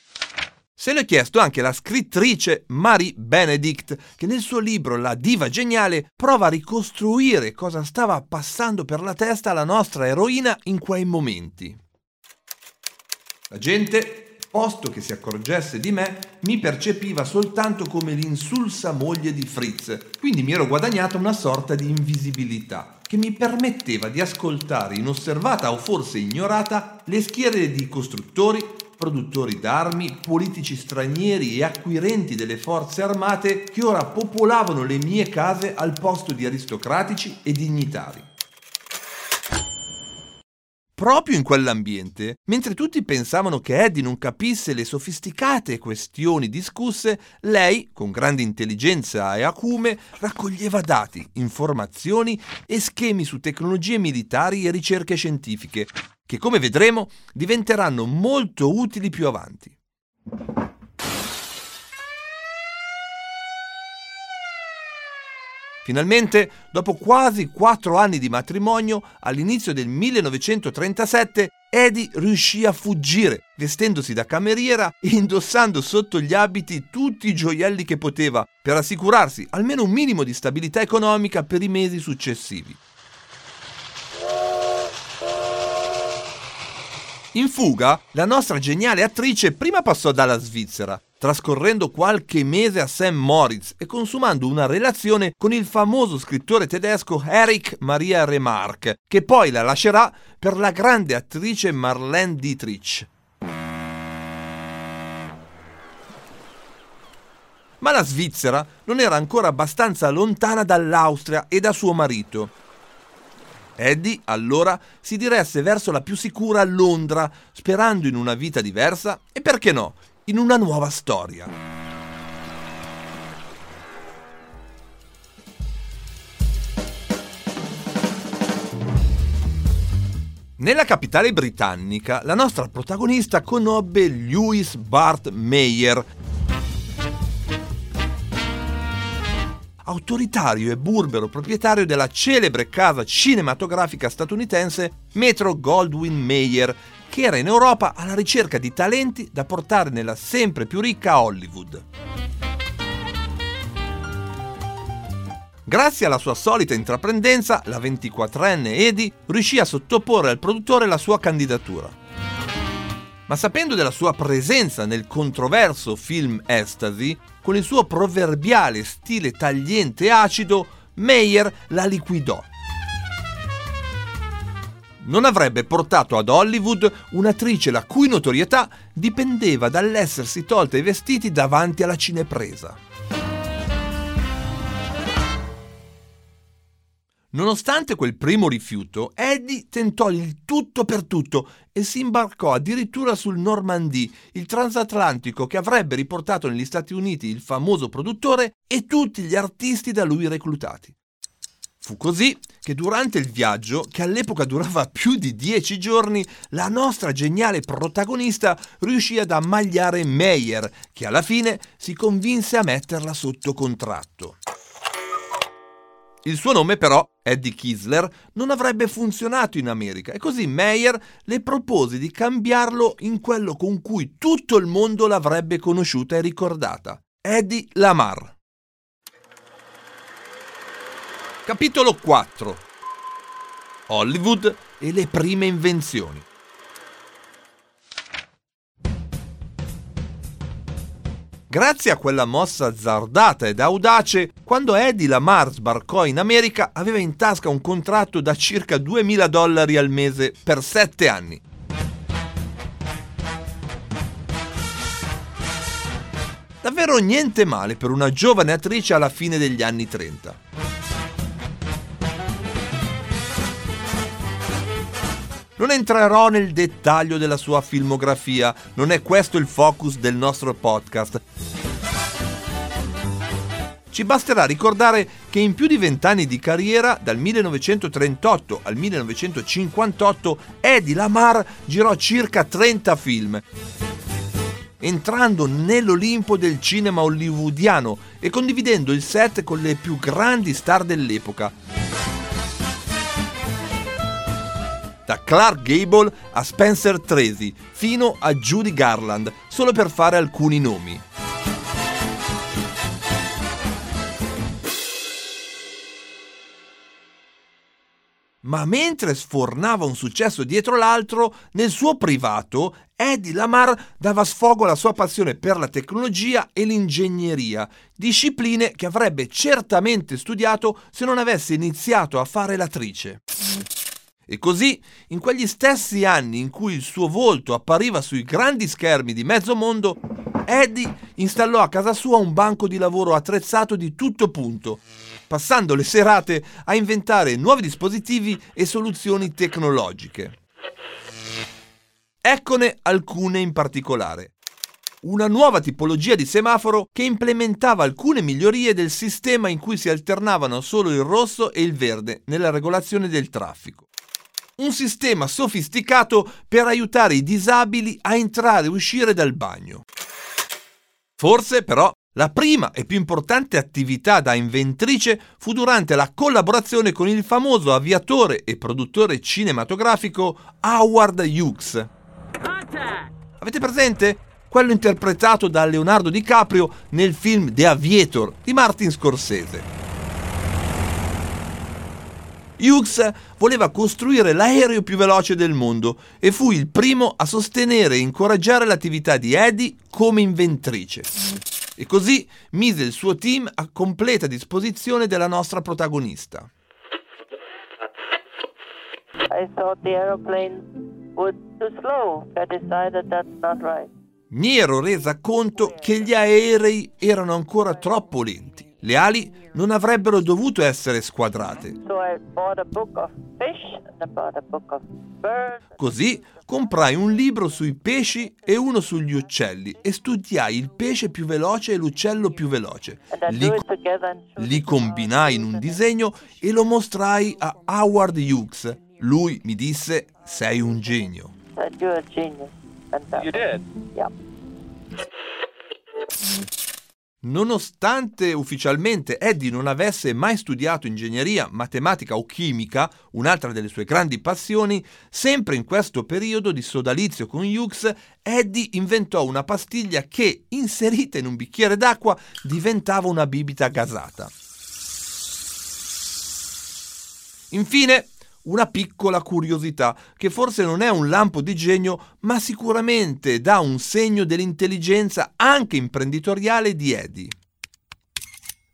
Se 0.72 0.94
l'è 0.94 1.04
chiesto 1.04 1.40
anche 1.40 1.64
la 1.64 1.74
scrittrice 1.74 2.66
Marie 2.68 3.16
Benedict, 3.18 3.98
che 4.16 4.28
nel 4.28 4.42
suo 4.42 4.60
libro 4.60 4.98
La 4.98 5.16
diva 5.16 5.50
geniale 5.50 6.12
prova 6.16 6.46
a 6.46 6.50
ricostruire 6.50 7.54
cosa 7.54 7.84
stava 7.84 8.22
passando 8.22 8.86
per 8.86 9.02
la 9.02 9.16
testa 9.16 9.50
alla 9.50 9.64
nostra 9.64 10.06
eroina 10.06 10.56
in 10.66 10.78
quei 10.78 11.06
momenti. 11.06 11.76
La 13.50 13.58
gente, 13.58 14.38
posto 14.52 14.92
che 14.92 15.02
si 15.02 15.12
accorgesse 15.12 15.80
di 15.80 15.92
me, 15.92 16.20
mi 16.42 16.60
percepiva 16.60 17.24
soltanto 17.24 17.86
come 17.86 18.14
l'insulsa 18.14 18.92
moglie 18.92 19.34
di 19.34 19.48
Fritz, 19.48 19.98
quindi 20.20 20.44
mi 20.44 20.52
ero 20.52 20.68
guadagnata 20.68 21.18
una 21.18 21.34
sorta 21.34 21.74
di 21.74 21.90
invisibilità 21.90 23.00
che 23.14 23.20
mi 23.20 23.32
permetteva 23.32 24.10
di 24.10 24.22
ascoltare 24.22 24.96
inosservata 24.96 25.72
o 25.72 25.78
forse 25.78 26.18
ignorata 26.18 27.00
le 27.06 27.22
schiere 27.22 27.72
di 27.72 27.88
costruttori, 27.88 28.60
produttori 28.98 29.60
d'armi, 29.60 30.18
politici 30.20 30.76
stranieri 30.76 31.60
e 31.60 31.64
acquirenti 31.64 32.34
delle 32.34 32.58
forze 32.58 33.04
armate 33.04 33.66
che 33.66 33.86
ora 33.86 34.04
popolavano 34.04 34.82
le 34.82 34.98
mie 34.98 35.30
case 35.30 35.76
al 35.76 35.94
posto 35.94 36.34
di 36.34 36.48
aristocratici 36.48 37.38
e 37.44 37.52
dignitari. 37.52 38.33
Proprio 41.04 41.36
in 41.36 41.44
quell'ambiente, 41.44 42.38
mentre 42.46 42.74
tutti 42.74 43.04
pensavano 43.04 43.60
che 43.60 43.78
Eddie 43.84 44.02
non 44.02 44.18
capisse 44.18 44.74
le 44.74 44.86
sofisticate 44.86 45.78
questioni 45.78 46.48
discusse, 46.48 47.20
lei, 47.42 47.90
con 47.92 48.10
grande 48.10 48.42
intelligenza 48.42 49.36
e 49.36 49.42
acume, 49.42 50.00
raccoglieva 50.20 50.80
dati, 50.80 51.28
informazioni 51.34 52.40
e 52.66 52.80
schemi 52.80 53.26
su 53.26 53.42
tecnologie 53.42 53.98
militari 53.98 54.66
e 54.66 54.72
ricerche 54.72 55.16
scientifiche, 55.16 55.86
che 56.26 56.38
come 56.38 56.58
vedremo 56.58 57.10
diventeranno 57.34 58.06
molto 58.06 58.74
utili 58.74 59.10
più 59.10 59.28
avanti. 59.28 59.78
Finalmente, 65.84 66.50
dopo 66.72 66.94
quasi 66.94 67.50
quattro 67.50 67.98
anni 67.98 68.18
di 68.18 68.30
matrimonio, 68.30 69.04
all'inizio 69.20 69.74
del 69.74 69.88
1937, 69.88 71.50
Eddie 71.70 72.10
riuscì 72.14 72.66
a 72.66 72.72
fuggire, 72.72 73.46
vestendosi 73.58 74.14
da 74.14 74.26
cameriera 74.26 74.94
e 75.02 75.10
indossando 75.10 75.82
sotto 75.82 76.22
gli 76.22 76.34
abiti 76.34 76.86
tutti 76.90 77.28
i 77.28 77.36
gioielli 77.36 77.84
che 77.84 77.98
poteva, 77.98 78.48
per 78.62 78.78
assicurarsi 78.78 79.46
almeno 79.50 79.84
un 79.84 79.92
minimo 79.92 80.24
di 80.24 80.34
stabilità 80.34 80.80
economica 80.80 81.44
per 81.44 81.62
i 81.62 81.68
mesi 81.68 82.00
successivi. 82.00 82.74
In 87.34 87.50
fuga, 87.50 88.00
la 88.12 88.26
nostra 88.26 88.60
geniale 88.60 89.02
attrice 89.02 89.54
prima 89.54 89.82
passò 89.82 90.12
dalla 90.12 90.38
Svizzera, 90.38 91.02
trascorrendo 91.24 91.90
qualche 91.90 92.44
mese 92.44 92.82
a 92.82 92.86
St. 92.86 93.12
Moritz 93.12 93.76
e 93.78 93.86
consumando 93.86 94.46
una 94.46 94.66
relazione 94.66 95.32
con 95.38 95.54
il 95.54 95.64
famoso 95.64 96.18
scrittore 96.18 96.68
tedesco 96.68 97.24
Erich 97.26 97.78
Maria 97.80 98.26
Remarque, 98.26 98.98
che 99.08 99.22
poi 99.22 99.50
la 99.50 99.62
lascerà 99.62 100.14
per 100.38 100.58
la 100.58 100.72
grande 100.72 101.16
attrice 101.16 101.72
Marlene 101.72 102.36
Dietrich. 102.36 103.08
Ma 107.80 107.92
la 107.92 108.04
Svizzera 108.04 108.68
non 108.84 109.00
era 109.00 109.16
ancora 109.16 109.48
abbastanza 109.48 110.10
lontana 110.10 110.66
dall'Austria 110.66 111.46
e 111.48 111.62
da 111.62 111.72
suo 111.72 111.94
marito 111.94 112.50
Eddie 113.76 114.20
allora 114.26 114.80
si 115.00 115.18
diresse 115.18 115.62
verso 115.62 115.92
la 115.92 116.02
più 116.02 116.16
sicura 116.16 116.64
Londra, 116.64 117.32
sperando 117.52 118.08
in 118.08 118.16
una 118.16 118.34
vita 118.36 118.62
diversa 118.62 119.20
e 119.32 119.42
perché 119.42 119.72
no, 119.72 119.96
in 120.26 120.38
una 120.38 120.58
nuova 120.58 120.90
storia. 120.90 121.48
Nella 130.56 130.86
capitale 130.86 131.34
britannica, 131.34 132.22
la 132.24 132.36
nostra 132.36 132.70
protagonista 132.70 133.42
conobbe 133.42 134.08
Lewis 134.08 134.76
Bart 134.78 135.30
Meyer, 135.30 136.06
autoritario 139.86 140.72
e 140.72 140.78
burbero 140.78 141.28
proprietario 141.28 141.86
della 141.86 142.08
celebre 142.08 142.70
casa 142.70 143.04
cinematografica 143.04 144.08
statunitense 144.08 144.92
Metro 145.16 145.60
Goldwyn 145.60 146.18
Mayer, 146.18 146.74
che 147.14 147.22
era 147.22 147.38
in 147.38 147.46
Europa 147.46 147.94
alla 147.96 148.16
ricerca 148.16 148.58
di 148.58 148.74
talenti 148.74 149.30
da 149.32 149.46
portare 149.46 149.92
nella 149.92 150.16
sempre 150.16 150.66
più 150.66 150.82
ricca 150.82 151.22
Hollywood. 151.22 151.86
Grazie 155.64 156.08
alla 156.08 156.18
sua 156.18 156.34
solita 156.34 156.74
intraprendenza, 156.74 157.62
la 157.66 157.78
24enne 157.78 158.76
Eddie 158.80 159.12
riuscì 159.28 159.60
a 159.60 159.66
sottoporre 159.66 160.32
al 160.32 160.40
produttore 160.40 160.88
la 160.88 160.98
sua 160.98 161.20
candidatura. 161.20 161.88
Ma 163.28 163.36
sapendo 163.36 163.76
della 163.76 163.92
sua 163.92 164.14
presenza 164.14 164.88
nel 164.88 165.06
controverso 165.06 165.96
film 165.96 166.42
Ecstasy, 166.44 167.16
con 167.44 167.56
il 167.56 167.62
suo 167.62 167.84
proverbiale 167.84 168.84
stile 168.84 169.30
tagliente 169.30 170.06
e 170.06 170.10
acido, 170.10 170.66
Meyer 170.96 171.54
la 171.68 171.86
liquidò. 171.86 172.42
Non 175.06 175.26
avrebbe 175.26 175.66
portato 175.66 176.18
ad 176.18 176.30
Hollywood 176.30 176.92
un'attrice 177.12 177.72
la 177.72 177.84
cui 177.84 178.08
notorietà 178.08 178.70
dipendeva 178.94 179.68
dall'essersi 179.68 180.46
tolta 180.46 180.78
i 180.78 180.82
vestiti 180.82 181.32
davanti 181.32 181.84
alla 181.84 181.98
cinepresa. 181.98 182.78
Nonostante 187.32 187.96
quel 187.96 188.16
primo 188.16 188.48
rifiuto, 188.48 189.12
Eddie 189.16 189.66
tentò 189.68 190.12
il 190.12 190.46
tutto 190.46 190.86
per 190.86 191.04
tutto 191.04 191.50
e 191.72 191.84
si 191.84 192.00
imbarcò 192.00 192.54
addirittura 192.54 193.16
sul 193.16 193.40
Normandie, 193.40 194.10
il 194.34 194.46
transatlantico 194.46 195.48
che 195.48 195.58
avrebbe 195.58 195.96
riportato 195.96 196.48
negli 196.48 196.64
Stati 196.64 196.94
Uniti 196.94 197.28
il 197.28 197.42
famoso 197.42 197.90
produttore 197.90 198.54
e 198.68 198.86
tutti 198.86 199.24
gli 199.24 199.36
artisti 199.36 199.92
da 199.92 200.04
lui 200.04 200.28
reclutati. 200.28 200.94
Fu 201.86 201.98
così 201.98 202.38
che 202.62 202.76
durante 202.76 203.18
il 203.18 203.30
viaggio, 203.30 203.84
che 203.92 204.04
all'epoca 204.04 204.46
durava 204.46 204.86
più 204.90 205.16
di 205.16 205.36
dieci 205.36 205.78
giorni, 205.78 206.26
la 206.52 206.70
nostra 206.70 207.12
geniale 207.12 207.60
protagonista 207.60 208.58
riuscì 208.80 209.20
ad 209.20 209.32
ammagliare 209.32 210.06
Meyer, 210.06 210.72
che 210.94 211.06
alla 211.06 211.22
fine 211.22 211.60
si 211.76 211.94
convinse 211.94 212.56
a 212.56 212.64
metterla 212.64 213.14
sotto 213.14 213.54
contratto. 213.54 214.38
Il 216.22 216.38
suo 216.38 216.54
nome 216.54 216.78
però, 216.78 217.06
Eddie 217.22 217.52
Kisler, 217.52 218.10
non 218.36 218.50
avrebbe 218.50 218.88
funzionato 218.88 219.58
in 219.58 219.68
America 219.68 220.14
e 220.14 220.20
così 220.20 220.48
Meyer 220.48 220.98
le 221.24 221.42
propose 221.42 221.98
di 221.98 222.10
cambiarlo 222.10 222.96
in 223.00 223.20
quello 223.20 223.58
con 223.58 223.82
cui 223.82 224.16
tutto 224.18 224.56
il 224.56 224.68
mondo 224.68 225.06
l'avrebbe 225.06 225.60
conosciuta 225.60 226.16
e 226.16 226.22
ricordata, 226.22 226.98
Eddie 227.20 227.68
Lamar. 227.74 228.33
Capitolo 231.46 231.94
4 231.94 232.58
Hollywood 233.88 234.56
e 234.80 234.94
le 234.94 235.08
prime 235.08 235.46
invenzioni. 235.46 236.24
Grazie 241.50 241.92
a 241.92 241.98
quella 241.98 242.24
mossa 242.24 242.68
azzardata 242.68 243.46
ed 243.46 243.60
audace, 243.60 244.32
quando 244.46 244.74
Eddie 244.74 245.10
Lamar 245.10 245.52
sbarcò 245.52 246.06
in 246.06 246.18
America 246.18 246.70
aveva 246.72 246.98
in 246.98 247.18
tasca 247.18 247.50
un 247.50 247.60
contratto 247.60 248.22
da 248.22 248.34
circa 248.36 248.78
2000 248.78 249.28
dollari 249.28 249.76
al 249.76 249.90
mese 249.90 250.34
per 250.42 250.64
7 250.64 251.10
anni. 251.10 251.42
Davvero 256.62 257.00
niente 257.00 257.44
male 257.44 257.76
per 257.76 257.92
una 257.92 258.10
giovane 258.10 258.54
attrice 258.54 258.94
alla 258.94 259.10
fine 259.10 259.38
degli 259.38 259.62
anni 259.62 259.90
30. 259.90 260.93
Non 265.64 265.72
entrerò 265.72 266.28
nel 266.28 266.52
dettaglio 266.52 267.18
della 267.18 267.38
sua 267.38 267.62
filmografia, 267.62 268.54
non 268.74 268.92
è 268.92 269.02
questo 269.02 269.38
il 269.38 269.48
focus 269.48 269.98
del 269.98 270.14
nostro 270.14 270.54
podcast. 270.54 271.22
Ci 273.90 274.04
basterà 274.04 274.44
ricordare 274.44 275.08
che 275.30 275.40
in 275.40 275.54
più 275.54 275.68
di 275.68 275.78
vent'anni 275.78 276.28
di 276.28 276.38
carriera, 276.38 277.00
dal 277.02 277.18
1938 277.18 278.60
al 278.62 278.76
1958, 278.76 280.38
Eddie 280.60 280.96
Lamar 280.96 281.46
girò 281.64 281.96
circa 281.96 282.44
30 282.44 282.96
film, 282.98 283.42
entrando 284.80 285.46
nell'Olimpo 285.46 286.36
del 286.36 286.60
cinema 286.60 287.04
hollywoodiano 287.04 287.98
e 288.20 288.30
condividendo 288.30 288.92
il 288.92 289.02
set 289.02 289.46
con 289.46 289.62
le 289.62 289.76
più 289.76 289.98
grandi 289.98 290.54
star 290.54 290.84
dell'epoca. 290.84 292.23
Da 295.06 295.22
Clark 295.24 295.62
Gable 295.62 296.12
a 296.32 296.44
Spencer 296.44 297.00
Tracy, 297.00 297.54
fino 297.72 298.16
a 298.20 298.34
Judy 298.34 298.74
Garland, 298.74 299.32
solo 299.48 299.72
per 299.72 299.90
fare 299.90 300.18
alcuni 300.18 300.60
nomi. 300.60 301.02
Ma 308.46 308.66
mentre 308.66 309.16
sfornava 309.16 309.86
un 309.86 309.96
successo 309.96 310.44
dietro 310.44 310.76
l'altro, 310.76 311.34
nel 311.54 311.70
suo 311.70 311.96
privato 311.96 312.76
Eddie 312.94 313.34
Lamar 313.34 313.94
dava 313.98 314.24
sfogo 314.26 314.66
alla 314.66 314.76
sua 314.76 314.92
passione 314.92 315.36
per 315.36 315.58
la 315.58 315.68
tecnologia 315.68 316.50
e 316.52 316.66
l'ingegneria, 316.66 317.68
discipline 317.96 318.74
che 318.76 318.86
avrebbe 318.86 319.28
certamente 319.28 320.18
studiato 320.18 320.80
se 320.92 321.06
non 321.06 321.18
avesse 321.18 321.54
iniziato 321.54 322.20
a 322.20 322.26
fare 322.26 322.58
l'attrice. 322.58 323.22
E 324.26 324.40
così, 324.40 324.82
in 325.10 325.20
quegli 325.20 325.46
stessi 325.48 326.06
anni 326.06 326.40
in 326.40 326.50
cui 326.50 326.74
il 326.74 326.82
suo 326.82 327.08
volto 327.08 327.54
appariva 327.54 328.02
sui 328.02 328.24
grandi 328.24 328.68
schermi 328.68 329.14
di 329.14 329.24
mezzo 329.24 329.54
mondo, 329.56 329.98
Eddie 330.46 331.12
installò 331.16 331.60
a 331.60 331.70
casa 331.70 331.94
sua 331.94 332.18
un 332.18 332.34
banco 332.34 332.68
di 332.68 332.78
lavoro 332.78 333.16
attrezzato 333.16 333.76
di 333.76 333.96
tutto 333.96 334.30
punto, 334.30 334.80
passando 335.28 335.76
le 335.76 335.84
serate 335.84 336.44
a 336.66 336.76
inventare 336.76 337.36
nuovi 337.36 337.62
dispositivi 337.62 338.40
e 338.54 338.66
soluzioni 338.66 339.34
tecnologiche. 339.34 340.38
Eccone 342.22 342.78
alcune 342.84 343.40
in 343.40 343.52
particolare. 343.52 344.32
Una 345.02 345.28
nuova 345.28 345.60
tipologia 345.60 346.16
di 346.16 346.26
semaforo 346.26 346.88
che 346.94 347.04
implementava 347.04 347.84
alcune 347.84 348.22
migliorie 348.22 348.74
del 348.74 348.90
sistema 348.90 349.50
in 349.50 349.60
cui 349.60 349.76
si 349.76 349.90
alternavano 349.90 350.62
solo 350.62 350.92
il 350.92 351.02
rosso 351.02 351.52
e 351.52 351.62
il 351.62 351.74
verde 351.74 352.22
nella 352.28 352.52
regolazione 352.52 353.10
del 353.10 353.28
traffico 353.28 353.88
un 354.64 354.72
sistema 354.72 355.28
sofisticato 355.28 356.30
per 356.48 356.66
aiutare 356.66 357.16
i 357.16 357.24
disabili 357.24 357.98
a 358.02 358.16
entrare 358.16 358.68
e 358.68 358.70
uscire 358.70 359.14
dal 359.14 359.34
bagno. 359.34 359.84
Forse 361.16 361.64
però 361.64 361.92
la 362.16 362.30
prima 362.30 362.72
e 362.72 362.86
più 362.86 362.98
importante 362.98 363.58
attività 363.58 364.22
da 364.22 364.34
inventrice 364.34 365.20
fu 365.40 365.52
durante 365.52 365.96
la 365.96 366.12
collaborazione 366.14 366.92
con 366.92 367.08
il 367.08 367.24
famoso 367.24 367.74
aviatore 367.74 368.44
e 368.44 368.58
produttore 368.58 369.20
cinematografico 369.20 370.38
Howard 370.60 371.20
Hughes. 371.20 371.88
Avete 373.40 373.60
presente? 373.60 374.18
Quello 374.48 374.72
interpretato 374.72 375.48
da 375.48 375.66
Leonardo 375.66 376.12
DiCaprio 376.12 376.72
nel 376.90 377.16
film 377.16 377.52
The 377.52 377.66
Aviator 377.66 378.32
di 378.44 378.54
Martin 378.54 378.92
Scorsese. 378.92 379.83
Hughes 382.70 383.12
voleva 383.38 383.70
costruire 383.70 384.34
l'aereo 384.34 384.82
più 384.82 384.96
veloce 384.96 385.36
del 385.36 385.54
mondo 385.54 385.98
e 386.20 386.32
fu 386.32 386.52
il 386.52 386.68
primo 386.68 387.14
a 387.16 387.26
sostenere 387.26 387.96
e 387.96 388.00
incoraggiare 388.00 388.66
l'attività 388.66 389.18
di 389.18 389.34
Eddie 389.34 389.76
come 389.90 390.22
inventrice. 390.22 391.02
E 391.76 391.86
così 391.86 392.28
mise 392.52 392.84
il 392.84 392.92
suo 392.92 393.16
team 393.16 393.50
a 393.54 393.68
completa 393.72 394.28
disposizione 394.28 395.08
della 395.08 395.28
nostra 395.28 395.62
protagonista. 395.62 396.50
Mi 404.30 404.58
ero 404.58 404.80
resa 404.80 405.20
conto 405.20 405.74
che 405.80 406.00
gli 406.02 406.14
aerei 406.14 406.92
erano 406.98 407.34
ancora 407.36 407.76
troppo 407.76 408.24
lenti. 408.24 408.76
Le 408.80 408.96
ali 408.96 409.32
non 409.54 409.72
avrebbero 409.72 410.22
dovuto 410.22 410.62
essere 410.62 411.02
squadrate. 411.02 411.74
Così 415.76 416.24
comprai 416.46 416.96
un 416.96 417.14
libro 417.14 417.48
sui 417.48 417.74
pesci 417.74 418.36
e 418.44 418.56
uno 418.58 418.80
sugli 418.80 419.14
uccelli 419.14 419.76
e 419.82 419.92
studiai 419.92 420.58
il 420.58 420.72
pesce 420.72 421.10
più 421.10 421.26
veloce 421.26 421.74
e 421.74 421.78
l'uccello 421.78 422.30
più 422.30 422.48
veloce. 422.48 423.00
Li, 423.30 423.52
li 424.38 424.62
combinai 424.62 425.36
in 425.36 425.44
un 425.44 425.60
disegno 425.60 426.14
e 426.40 426.52
lo 426.52 426.64
mostrai 426.64 427.36
a 427.38 427.56
Howard 427.66 428.18
Hughes. 428.18 428.78
lui 429.04 429.40
mi 429.44 429.56
disse 429.56 430.08
sei 430.24 430.62
un 430.62 430.80
genio. 430.80 431.32
You're 431.80 431.98
a 431.98 432.04
genius. 432.10 432.50
You 433.24 433.32
did? 433.32 433.62
Yeah. 433.96 434.10
Nonostante 437.26 438.34
ufficialmente 438.34 439.18
Eddie 439.18 439.50
non 439.50 439.68
avesse 439.68 440.14
mai 440.14 440.36
studiato 440.36 440.88
ingegneria, 440.88 441.48
matematica 441.50 442.18
o 442.18 442.26
chimica, 442.26 442.92
un'altra 443.12 443.54
delle 443.54 443.70
sue 443.70 443.86
grandi 443.86 444.20
passioni, 444.20 444.84
sempre 445.10 445.56
in 445.56 445.64
questo 445.64 446.04
periodo 446.04 446.52
di 446.52 446.62
sodalizio 446.62 447.26
con 447.26 447.46
Hughes, 447.46 447.90
Eddie 448.22 448.70
inventò 448.72 449.24
una 449.26 449.46
pastiglia 449.46 450.02
che, 450.02 450.44
inserita 450.50 451.18
in 451.18 451.26
un 451.26 451.38
bicchiere 451.38 451.78
d'acqua, 451.78 452.18
diventava 452.42 453.08
una 453.08 453.26
bibita 453.26 453.70
gasata. 453.70 454.30
Infine, 457.52 458.08
una 458.44 458.66
piccola 458.66 459.22
curiosità, 459.22 459.96
che 460.16 460.30
forse 460.30 460.64
non 460.64 460.82
è 460.82 460.90
un 460.90 461.10
lampo 461.10 461.42
di 461.42 461.56
genio, 461.56 462.18
ma 462.22 462.40
sicuramente 462.40 463.42
dà 463.42 463.60
un 463.60 463.80
segno 463.80 464.24
dell'intelligenza 464.24 465.34
anche 465.36 465.78
imprenditoriale 465.78 466.76
di 466.76 466.94
Eddie. 466.94 467.30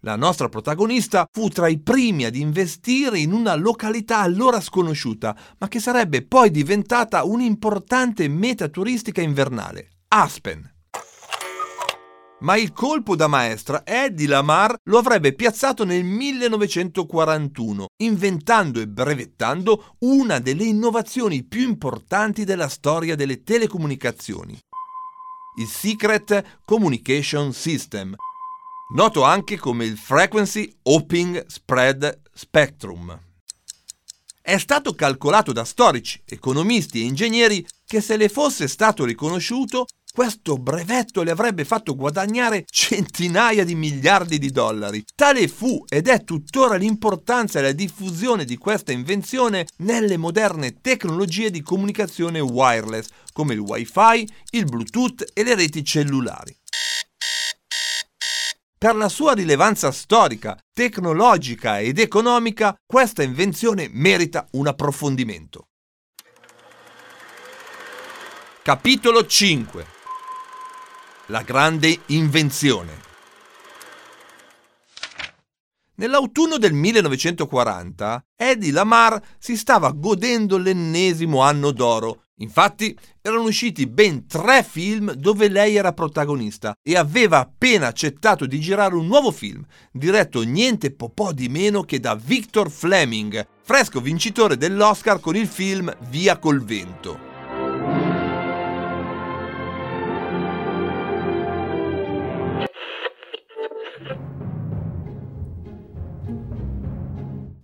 La 0.03 0.15
nostra 0.15 0.47
protagonista 0.47 1.27
fu 1.29 1.49
tra 1.49 1.67
i 1.67 1.79
primi 1.79 2.23
ad 2.23 2.35
investire 2.35 3.19
in 3.19 3.33
una 3.33 3.55
località 3.55 4.19
allora 4.19 4.61
sconosciuta, 4.61 5.35
ma 5.57 5.67
che 5.67 5.81
sarebbe 5.81 6.21
poi 6.25 6.51
diventata 6.51 7.25
un'importante 7.25 8.29
meta 8.29 8.69
turistica 8.69 9.21
invernale, 9.21 9.89
Aspen. 10.07 10.68
Ma 12.41 12.55
il 12.55 12.71
colpo 12.71 13.17
da 13.17 13.27
maestra 13.27 13.85
Eddie 13.85 14.27
Lamar 14.27 14.73
lo 14.83 14.97
avrebbe 14.97 15.33
piazzato 15.33 15.83
nel 15.83 16.05
1941, 16.05 17.87
inventando 17.97 18.79
e 18.79 18.87
brevettando 18.87 19.95
una 19.99 20.39
delle 20.39 20.63
innovazioni 20.63 21.43
più 21.43 21.67
importanti 21.67 22.45
della 22.45 22.69
storia 22.69 23.15
delle 23.15 23.43
telecomunicazioni. 23.43 24.57
Il 25.57 25.67
Secret 25.67 26.61
Communication 26.63 27.51
System, 27.51 28.15
noto 28.93 29.23
anche 29.23 29.57
come 29.57 29.83
il 29.83 29.97
Frequency 29.97 30.73
Hopping 30.83 31.45
Spread 31.45 32.21
Spectrum. 32.33 33.19
È 34.41 34.57
stato 34.57 34.93
calcolato 34.93 35.51
da 35.51 35.65
storici, 35.65 36.21
economisti 36.25 37.01
e 37.01 37.03
ingegneri 37.03 37.67
che 37.85 37.99
se 37.99 38.15
le 38.15 38.29
fosse 38.29 38.69
stato 38.69 39.03
riconosciuto 39.03 39.85
questo 40.19 40.57
brevetto 40.57 41.23
le 41.23 41.31
avrebbe 41.31 41.63
fatto 41.63 41.95
guadagnare 41.95 42.65
centinaia 42.69 43.63
di 43.63 43.73
miliardi 43.73 44.37
di 44.37 44.51
dollari. 44.51 45.01
Tale 45.15 45.47
fu 45.47 45.85
ed 45.87 46.09
è 46.09 46.25
tuttora 46.25 46.75
l'importanza 46.75 47.59
e 47.59 47.61
la 47.61 47.71
diffusione 47.71 48.43
di 48.43 48.57
questa 48.57 48.91
invenzione 48.91 49.67
nelle 49.77 50.17
moderne 50.17 50.81
tecnologie 50.81 51.49
di 51.49 51.61
comunicazione 51.61 52.41
wireless, 52.41 53.07
come 53.31 53.53
il 53.53 53.61
wifi, 53.61 54.29
il 54.49 54.65
bluetooth 54.65 55.23
e 55.33 55.41
le 55.41 55.55
reti 55.55 55.85
cellulari. 55.85 56.53
Per 58.77 58.95
la 58.97 59.07
sua 59.07 59.31
rilevanza 59.31 59.89
storica, 59.93 60.59
tecnologica 60.73 61.79
ed 61.79 61.97
economica, 61.97 62.75
questa 62.85 63.23
invenzione 63.23 63.87
merita 63.89 64.45
un 64.51 64.67
approfondimento. 64.67 65.67
Capitolo 68.61 69.25
5 69.25 69.98
La 71.29 71.43
grande 71.43 71.99
invenzione 72.07 73.07
Nell'autunno 75.99 76.57
del 76.57 76.73
1940, 76.73 78.23
Eddie 78.35 78.71
Lamar 78.71 79.21
si 79.37 79.57
stava 79.57 79.91
godendo 79.91 80.57
l'ennesimo 80.57 81.41
anno 81.41 81.71
d'oro. 81.71 82.23
Infatti, 82.37 82.97
erano 83.21 83.43
usciti 83.43 83.85
ben 83.85 84.25
tre 84.25 84.63
film 84.63 85.11
dove 85.11 85.49
lei 85.49 85.75
era 85.75 85.91
protagonista 85.91 86.73
e 86.81 86.95
aveva 86.95 87.39
appena 87.39 87.87
accettato 87.87 88.45
di 88.45 88.59
girare 88.61 88.95
un 88.95 89.07
nuovo 89.07 89.31
film, 89.31 89.63
diretto 89.91 90.41
niente 90.41 90.91
po' 90.91 91.33
di 91.33 91.49
meno 91.49 91.83
che 91.83 91.99
da 91.99 92.15
Victor 92.15 92.71
Fleming, 92.71 93.45
fresco 93.61 93.99
vincitore 93.99 94.55
dell'Oscar 94.55 95.19
con 95.19 95.35
il 95.35 95.47
film 95.47 95.93
Via 96.09 96.39
col 96.39 96.63
vento. 96.63 97.28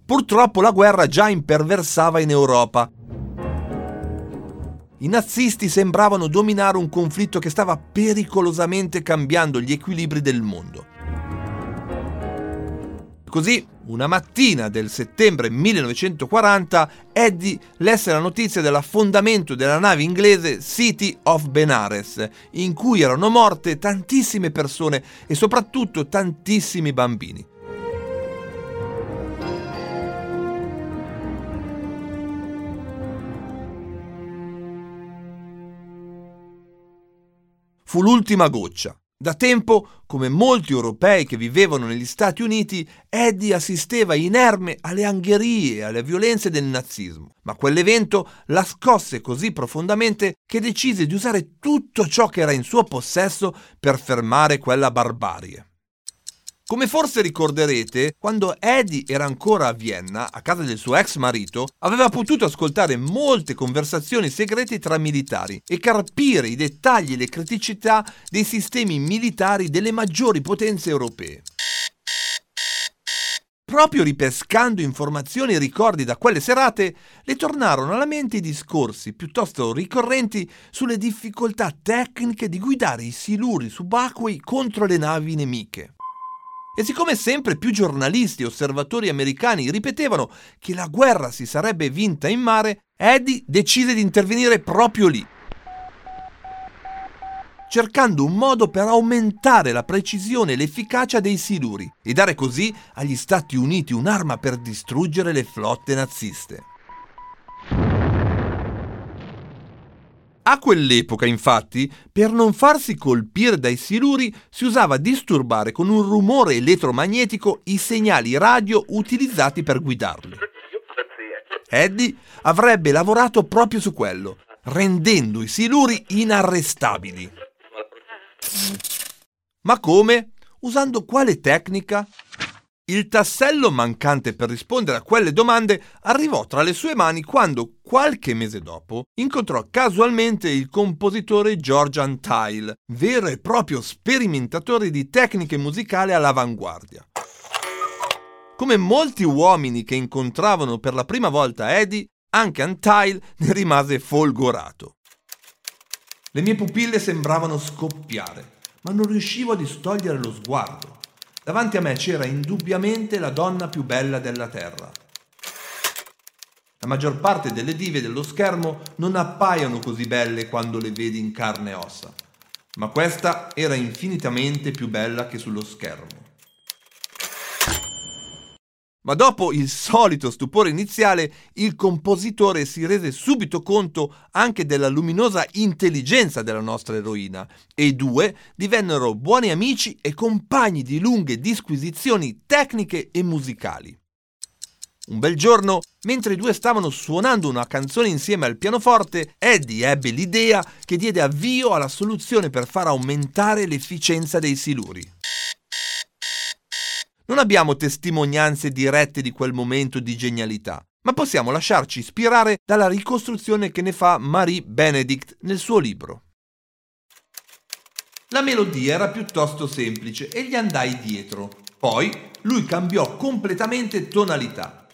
Purtroppo 0.06 0.62
la 0.62 0.70
guerra 0.70 1.08
già 1.08 1.30
imperversava 1.30 2.20
in 2.20 2.30
Europa. 2.30 2.91
I 5.00 5.08
nazisti 5.08 5.68
sembravano 5.68 6.28
dominare 6.28 6.78
un 6.78 6.89
conflitto 6.89 7.39
che 7.39 7.50
stava 7.50 7.76
pericolosamente 7.76 9.02
cambiando 9.02 9.60
gli 9.60 9.72
equilibri 9.72 10.22
del 10.22 10.44
mondo. 10.44 10.86
Così, 13.28 13.68
una 13.88 14.06
mattina 14.06 14.70
del 14.70 14.91
settembre 14.91 15.50
1940, 15.50 16.89
Eddie 17.12 17.60
lesse 17.78 18.12
la 18.12 18.20
notizia 18.20 18.62
dell'affondamento 18.62 19.56
della 19.56 19.80
nave 19.80 20.04
inglese 20.04 20.62
City 20.62 21.18
of 21.24 21.50
Benares, 21.50 22.30
in 22.52 22.74
cui 22.74 23.02
erano 23.02 23.30
morte 23.30 23.80
tantissime 23.80 24.52
persone 24.52 25.04
e 25.26 25.34
soprattutto 25.34 26.08
tantissimi 26.08 26.94
bambini. 26.94 27.54
Fu 37.95 38.01
l'ultima 38.01 38.49
goccia. 38.49 38.93
Da 39.17 39.36
tempo, 39.36 39.88
come 40.05 40.27
molti 40.27 40.73
europei 40.73 41.25
che 41.25 41.38
vivevano 41.38 41.86
negli 41.86 42.03
Stati 42.03 42.41
Uniti, 42.41 42.86
Eddie 43.08 43.53
assisteva 43.53 44.15
inerme 44.15 44.75
alle 44.81 45.05
angherie 45.05 45.75
e 45.77 45.84
alle 45.84 46.03
violenze 46.03 46.49
del 46.49 46.65
nazismo. 46.65 47.36
Ma 47.43 47.55
quell'evento 47.55 48.29
la 48.47 48.65
scosse 48.65 49.21
così 49.21 49.53
profondamente 49.53 50.34
che 50.45 50.60
decise 50.60 51.05
di 51.05 51.13
usare 51.13 51.58
tutto 51.58 52.05
ciò 52.05 52.27
che 52.27 52.41
era 52.41 52.51
in 52.51 52.63
suo 52.63 52.84
possesso 52.84 53.55
per 53.79 53.97
fermare 53.97 54.58
quella 54.58 54.91
barbarie. 54.91 55.75
Come 56.67 56.88
forse 56.88 57.21
ricorderete, 57.21 58.15
quando 58.17 58.60
Eddie 58.60 59.04
era 59.06 59.23
ancora 59.23 59.67
a 59.67 59.73
Vienna, 59.73 60.32
a 60.32 60.41
casa 60.41 60.63
del 60.63 60.80
suo 60.80 60.95
ex 60.95 61.17
marito, 61.17 61.67
aveva 61.82 62.10
potuto 62.10 62.43
ascoltare 62.43 62.97
molte 62.97 63.54
conversazioni 63.54 64.32
segrete 64.32 64.80
tra 64.80 64.97
militari 64.97 65.62
e 65.63 65.78
carpire 65.78 66.47
i 66.47 66.56
dettagli 66.56 67.13
e 67.13 67.17
le 67.17 67.30
criticità 67.30 68.04
dei 68.32 68.43
sistemi 68.43 68.97
militari 68.97 69.69
delle 69.69 69.91
maggiori 69.91 70.41
potenze 70.41 70.89
europee. 70.89 71.43
Proprio 73.63 74.01
ripescando 74.01 74.82
informazioni 74.82 75.54
e 75.54 75.60
ricordi 75.60 76.04
da 76.04 76.17
quelle 76.17 76.39
serate, 76.39 76.95
le 77.21 77.36
tornarono 77.36 77.93
alla 77.93 78.08
mente 78.08 78.38
i 78.38 78.41
discorsi 78.41 79.13
piuttosto 79.13 79.71
ricorrenti 79.71 80.49
sulle 80.71 80.97
difficoltà 80.97 81.71
tecniche 81.80 82.49
di 82.49 82.58
guidare 82.58 83.04
i 83.04 83.12
siluri 83.12 83.69
subacquei 83.69 84.39
contro 84.39 84.88
le 84.88 84.97
navi 84.97 85.36
nemiche. 85.36 85.93
E 86.78 86.84
siccome 86.84 87.16
sempre 87.16 87.56
più 87.56 87.72
giornalisti 87.72 88.44
e 88.44 88.48
osservatori 88.48 89.08
americani 89.08 89.72
ripetevano 89.72 90.30
che 90.60 90.74
la 90.74 90.88
guerra 90.88 91.32
si 91.32 91.46
sarebbe 91.46 91.90
vinta 91.90 92.28
in 92.28 92.42
mare, 92.42 92.82
Eddie 92.98 93.44
decise 93.48 93.94
di 93.94 94.02
intervenire 94.02 94.60
proprio 94.60 95.08
lì, 95.08 95.26
cercando 97.70 98.26
un 98.26 98.36
modo 98.36 98.70
per 98.70 98.88
aumentare 98.88 99.72
la 99.72 99.84
precisione 99.84 100.54
e 100.54 100.56
l'efficacia 100.58 101.20
dei 101.22 101.38
siluri 101.38 101.90
e 102.04 102.14
dare 102.14 102.36
così 102.36 102.74
agli 102.96 103.16
Stati 103.16 103.56
Uniti 103.56 103.94
un'arma 103.94 104.38
per 104.38 104.58
distruggere 104.58 105.32
le 105.32 105.44
flotte 105.44 105.96
naziste. 105.96 106.64
A 110.47 110.60
quell'epoca, 110.60 111.25
infatti, 111.25 111.91
per 112.12 112.31
non 112.31 112.53
farsi 112.53 112.95
colpire 112.95 113.58
dai 113.58 113.75
siluri, 113.77 114.31
si 114.49 114.65
usava 114.65 114.97
disturbare 114.97 115.71
con 115.71 115.89
un 115.89 116.03
rumore 116.03 116.53
elettromagnetico 116.53 117.62
i 117.63 117.77
segnali 117.77 118.38
radio 118.38 118.84
utilizzati 118.89 119.63
per 119.63 119.81
guidarli. 119.81 120.38
Eddie 121.67 122.15
avrebbe 122.43 122.91
lavorato 122.91 123.45
proprio 123.45 123.79
su 123.79 123.91
quello, 123.91 124.38
rendendo 124.65 125.41
i 125.41 125.47
siluri 125.47 126.05
inarrestabili. 126.10 127.31
Ma 129.62 129.79
come? 129.79 130.34
Usando 130.60 131.05
quale 131.05 131.39
tecnica? 131.39 132.08
Il 132.88 133.08
tassello 133.08 133.71
mancante 133.71 134.36
per 134.36 134.48
rispondere 134.48 134.98
a 134.98 135.02
quelle 135.02 135.34
domande 135.34 135.82
arrivò 136.02 136.45
tra 136.45 136.62
le 136.62 136.71
sue 136.71 136.93
mani 136.93 137.24
quando, 137.24 137.78
qualche 137.82 138.36
mese 138.36 138.60
dopo, 138.60 139.06
incontrò 139.15 139.65
casualmente 139.71 140.52
il 140.52 140.69
compositore 140.69 141.58
George 141.58 142.00
Antile, 142.00 142.76
vero 142.93 143.26
e 143.26 143.39
proprio 143.39 143.82
sperimentatore 143.82 144.91
di 144.91 145.10
tecniche 145.10 145.58
musicali 145.58 146.13
all'avanguardia. 146.13 147.04
Come 148.56 148.78
molti 148.78 149.24
uomini 149.24 149.84
che 149.84 149.95
incontravano 149.95 150.78
per 150.78 150.93
la 150.93 151.06
prima 151.06 151.30
volta 151.30 151.80
Eddie, 151.80 152.06
anche 152.36 152.62
Antile 152.62 153.19
ne 153.38 153.52
rimase 153.52 153.98
folgorato. 153.98 154.98
Le 156.34 156.41
mie 156.41 156.54
pupille 156.54 157.00
sembravano 157.00 157.58
scoppiare, 157.58 158.60
ma 158.82 158.91
non 158.91 159.08
riuscivo 159.08 159.54
a 159.54 159.56
distogliere 159.56 160.19
lo 160.19 160.32
sguardo. 160.32 161.00
Davanti 161.45 161.77
a 161.77 161.81
me 161.81 161.93
c'era 161.93 162.25
indubbiamente 162.25 163.19
la 163.19 163.29
donna 163.29 163.67
più 163.67 163.84
bella 163.84 164.17
della 164.17 164.47
terra. 164.47 164.89
La 166.79 166.88
maggior 166.88 167.19
parte 167.19 167.53
delle 167.53 167.75
dive 167.75 168.01
dello 168.01 168.23
schermo 168.23 168.81
non 168.95 169.15
appaiono 169.15 169.77
così 169.77 170.08
belle 170.08 170.49
quando 170.49 170.79
le 170.79 170.89
vedi 170.89 171.19
in 171.19 171.31
carne 171.31 171.69
e 171.69 171.73
ossa, 171.75 172.12
ma 172.77 172.88
questa 172.88 173.49
era 173.53 173.75
infinitamente 173.75 174.71
più 174.71 174.89
bella 174.89 175.27
che 175.27 175.38
sullo 175.38 175.63
schermo. 175.63 176.25
Ma 179.06 179.13
dopo 179.13 179.54
il 179.54 179.70
solito 179.70 180.32
stupore 180.32 180.70
iniziale, 180.70 181.32
il 181.54 181.76
compositore 181.76 182.65
si 182.65 182.88
rese 182.88 183.12
subito 183.12 183.62
conto 183.62 184.13
anche 184.32 184.65
della 184.65 184.88
luminosa 184.88 185.46
intelligenza 185.54 186.41
della 186.41 186.60
nostra 186.60 186.96
eroina 186.96 187.48
e 187.76 187.86
i 187.86 187.96
due 187.96 188.36
divennero 188.56 189.13
buoni 189.13 189.52
amici 189.52 189.96
e 190.02 190.15
compagni 190.15 190.82
di 190.82 191.00
lunghe 191.00 191.39
disquisizioni 191.39 192.41
tecniche 192.48 193.10
e 193.12 193.22
musicali. 193.22 193.96
Un 195.08 195.20
bel 195.20 195.36
giorno, 195.36 195.82
mentre 196.06 196.34
i 196.34 196.36
due 196.38 196.52
stavano 196.52 196.89
suonando 196.89 197.48
una 197.48 197.68
canzone 197.68 198.08
insieme 198.08 198.48
al 198.48 198.58
pianoforte, 198.58 199.36
Eddie 199.38 199.88
ebbe 199.88 200.10
l'idea 200.10 200.65
che 200.84 200.98
diede 200.98 201.22
avvio 201.22 201.74
alla 201.74 201.89
soluzione 201.89 202.50
per 202.50 202.68
far 202.68 202.88
aumentare 202.88 203.68
l'efficienza 203.68 204.39
dei 204.39 204.56
siluri. 204.56 205.08
Non 207.28 207.40
abbiamo 207.40 207.76
testimonianze 207.76 208.70
dirette 208.70 209.22
di 209.22 209.32
quel 209.32 209.54
momento 209.54 210.00
di 210.00 210.16
genialità, 210.16 210.84
ma 211.04 211.14
possiamo 211.14 211.52
lasciarci 211.52 212.00
ispirare 212.00 212.58
dalla 212.64 212.88
ricostruzione 212.88 213.72
che 213.72 213.82
ne 213.82 213.92
fa 213.92 214.18
Marie 214.18 214.62
Benedict 214.62 215.38
nel 215.42 215.58
suo 215.58 215.80
libro. 215.80 216.24
La 218.30 218.42
melodia 218.42 218.96
era 218.96 219.10
piuttosto 219.10 219.68
semplice 219.68 220.30
e 220.30 220.44
gli 220.44 220.56
andai 220.56 221.00
dietro. 221.00 221.50
Poi 221.80 222.12
lui 222.42 222.66
cambiò 222.66 223.18
completamente 223.18 224.08
tonalità 224.08 224.86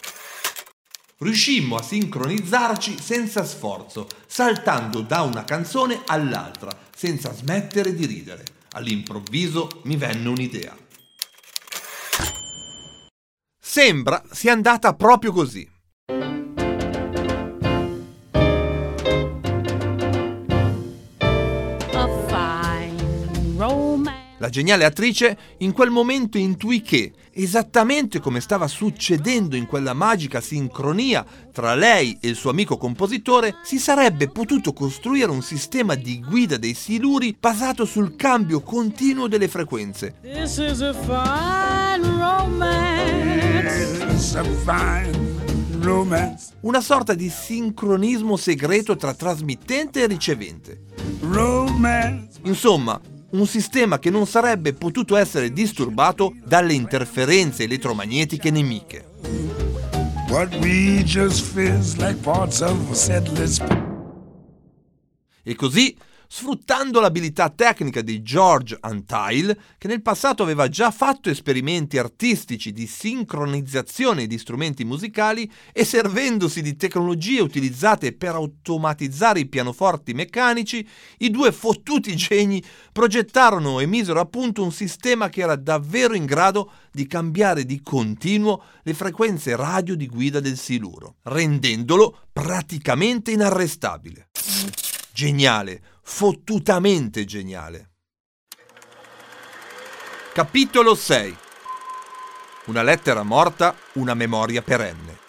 riuscimmo 1.22 1.76
a 1.76 1.82
sincronizzarci 1.84 2.98
senza 3.00 3.44
sforzo, 3.46 4.08
saltando 4.26 5.02
da 5.02 5.22
una 5.22 5.44
canzone 5.44 6.02
all'altra, 6.06 6.76
senza 6.96 7.34
smettere 7.34 7.94
di 7.94 8.06
ridere. 8.06 8.44
All'improvviso 8.72 9.82
mi 9.84 9.98
venne 9.98 10.30
un'idea. 10.30 10.76
Sembra 13.74 14.22
sia 14.30 14.52
andata 14.52 14.94
proprio 14.96 15.32
così. 15.32 15.66
La 24.42 24.50
geniale 24.50 24.86
attrice 24.86 25.38
in 25.60 25.72
quel 25.72 25.92
momento 25.92 26.40
intuì 26.40 26.82
che, 26.82 27.14
esattamente 27.32 28.20
come 28.20 28.42
stava 28.42 28.68
succedendo 28.68 29.56
in 29.56 29.68
quella 29.68 29.94
magica 29.94 30.42
sincronia 30.42 31.24
tra 31.52 31.76
lei 31.76 32.18
e 32.20 32.30
il 32.30 32.36
suo 32.36 32.50
amico 32.50 32.76
compositore, 32.76 33.58
si 33.62 33.78
sarebbe 33.78 34.30
potuto 34.30 34.74
costruire 34.74 35.30
un 35.30 35.44
sistema 35.44 35.94
di 35.94 36.20
guida 36.20 36.58
dei 36.58 36.74
siluri 36.74 37.38
basato 37.40 37.86
sul 37.86 38.16
cambio 38.16 38.62
continuo 38.62 39.28
delle 39.28 39.48
frequenze. 39.48 40.16
Una 46.62 46.82
sorta 46.82 47.14
di 47.14 47.30
sincronismo 47.30 48.38
segreto 48.38 48.96
tra 48.96 49.14
trasmittente 49.14 50.02
e 50.02 50.08
ricevente. 50.08 50.82
Insomma, 52.46 53.00
un 53.32 53.48
sistema 53.48 54.00
che 54.00 54.10
non 54.10 54.26
sarebbe 54.26 54.74
potuto 54.74 55.16
essere 55.16 55.52
disturbato 55.52 56.36
dalle 56.44 56.74
interferenze 56.74 57.64
elettromagnetiche 57.64 58.52
nemiche. 58.52 59.06
E 65.44 65.56
così 65.56 65.98
sfruttando 66.34 67.02
l'abilità 67.02 67.50
tecnica 67.50 68.00
di 68.00 68.22
George 68.22 68.78
Antile, 68.80 69.60
che 69.78 69.90
nel 69.90 70.02
passato 70.02 70.44
aveva 70.44 70.70
già 70.70 70.90
fatto 70.90 71.30
esperimenti 71.30 71.98
artistici 71.98 72.72
di 72.72 72.88
sincronizzazione 72.88 74.28
di 74.28 74.38
strumenti 74.38 74.86
musicali 74.86 75.52
e 75.74 75.84
servendosi 75.84 76.62
di 76.62 76.78
tecnologie 76.78 77.42
utilizzate 77.42 78.14
per 78.14 78.36
automatizzare 78.36 79.42
i 79.42 79.50
pianoforti 79.50 80.14
meccanici, 80.14 80.88
i 81.18 81.30
due 81.30 81.52
fottuti 81.52 82.16
geni 82.16 82.64
progettarono 82.94 83.82
e 83.82 83.86
misero 83.86 84.22
a 84.22 84.26
punto 84.26 84.64
un 84.64 84.72
sistema 84.72 85.28
che 85.28 85.42
era 85.42 85.58
davvero 85.58 86.14
in 86.14 86.24
grado 86.24 86.72
di 86.94 87.08
cambiare 87.08 87.66
di 87.66 87.82
continuo 87.82 88.64
le 88.84 88.94
frequenze 88.94 89.54
radio 89.58 89.98
di 89.98 90.08
guida 90.08 90.40
del 90.40 90.58
siluro, 90.58 91.16
rendendolo 91.24 92.20
praticamente 92.32 93.32
inarrestabile. 93.32 94.30
Geniale, 95.12 95.82
fottutamente 96.02 97.26
geniale. 97.26 97.90
Capitolo 100.34 100.96
6 100.96 101.38
Una 102.66 102.84
lettera 102.84 103.24
morta, 103.24 103.76
una 103.94 104.14
memoria 104.14 104.62
perenne. 104.62 105.21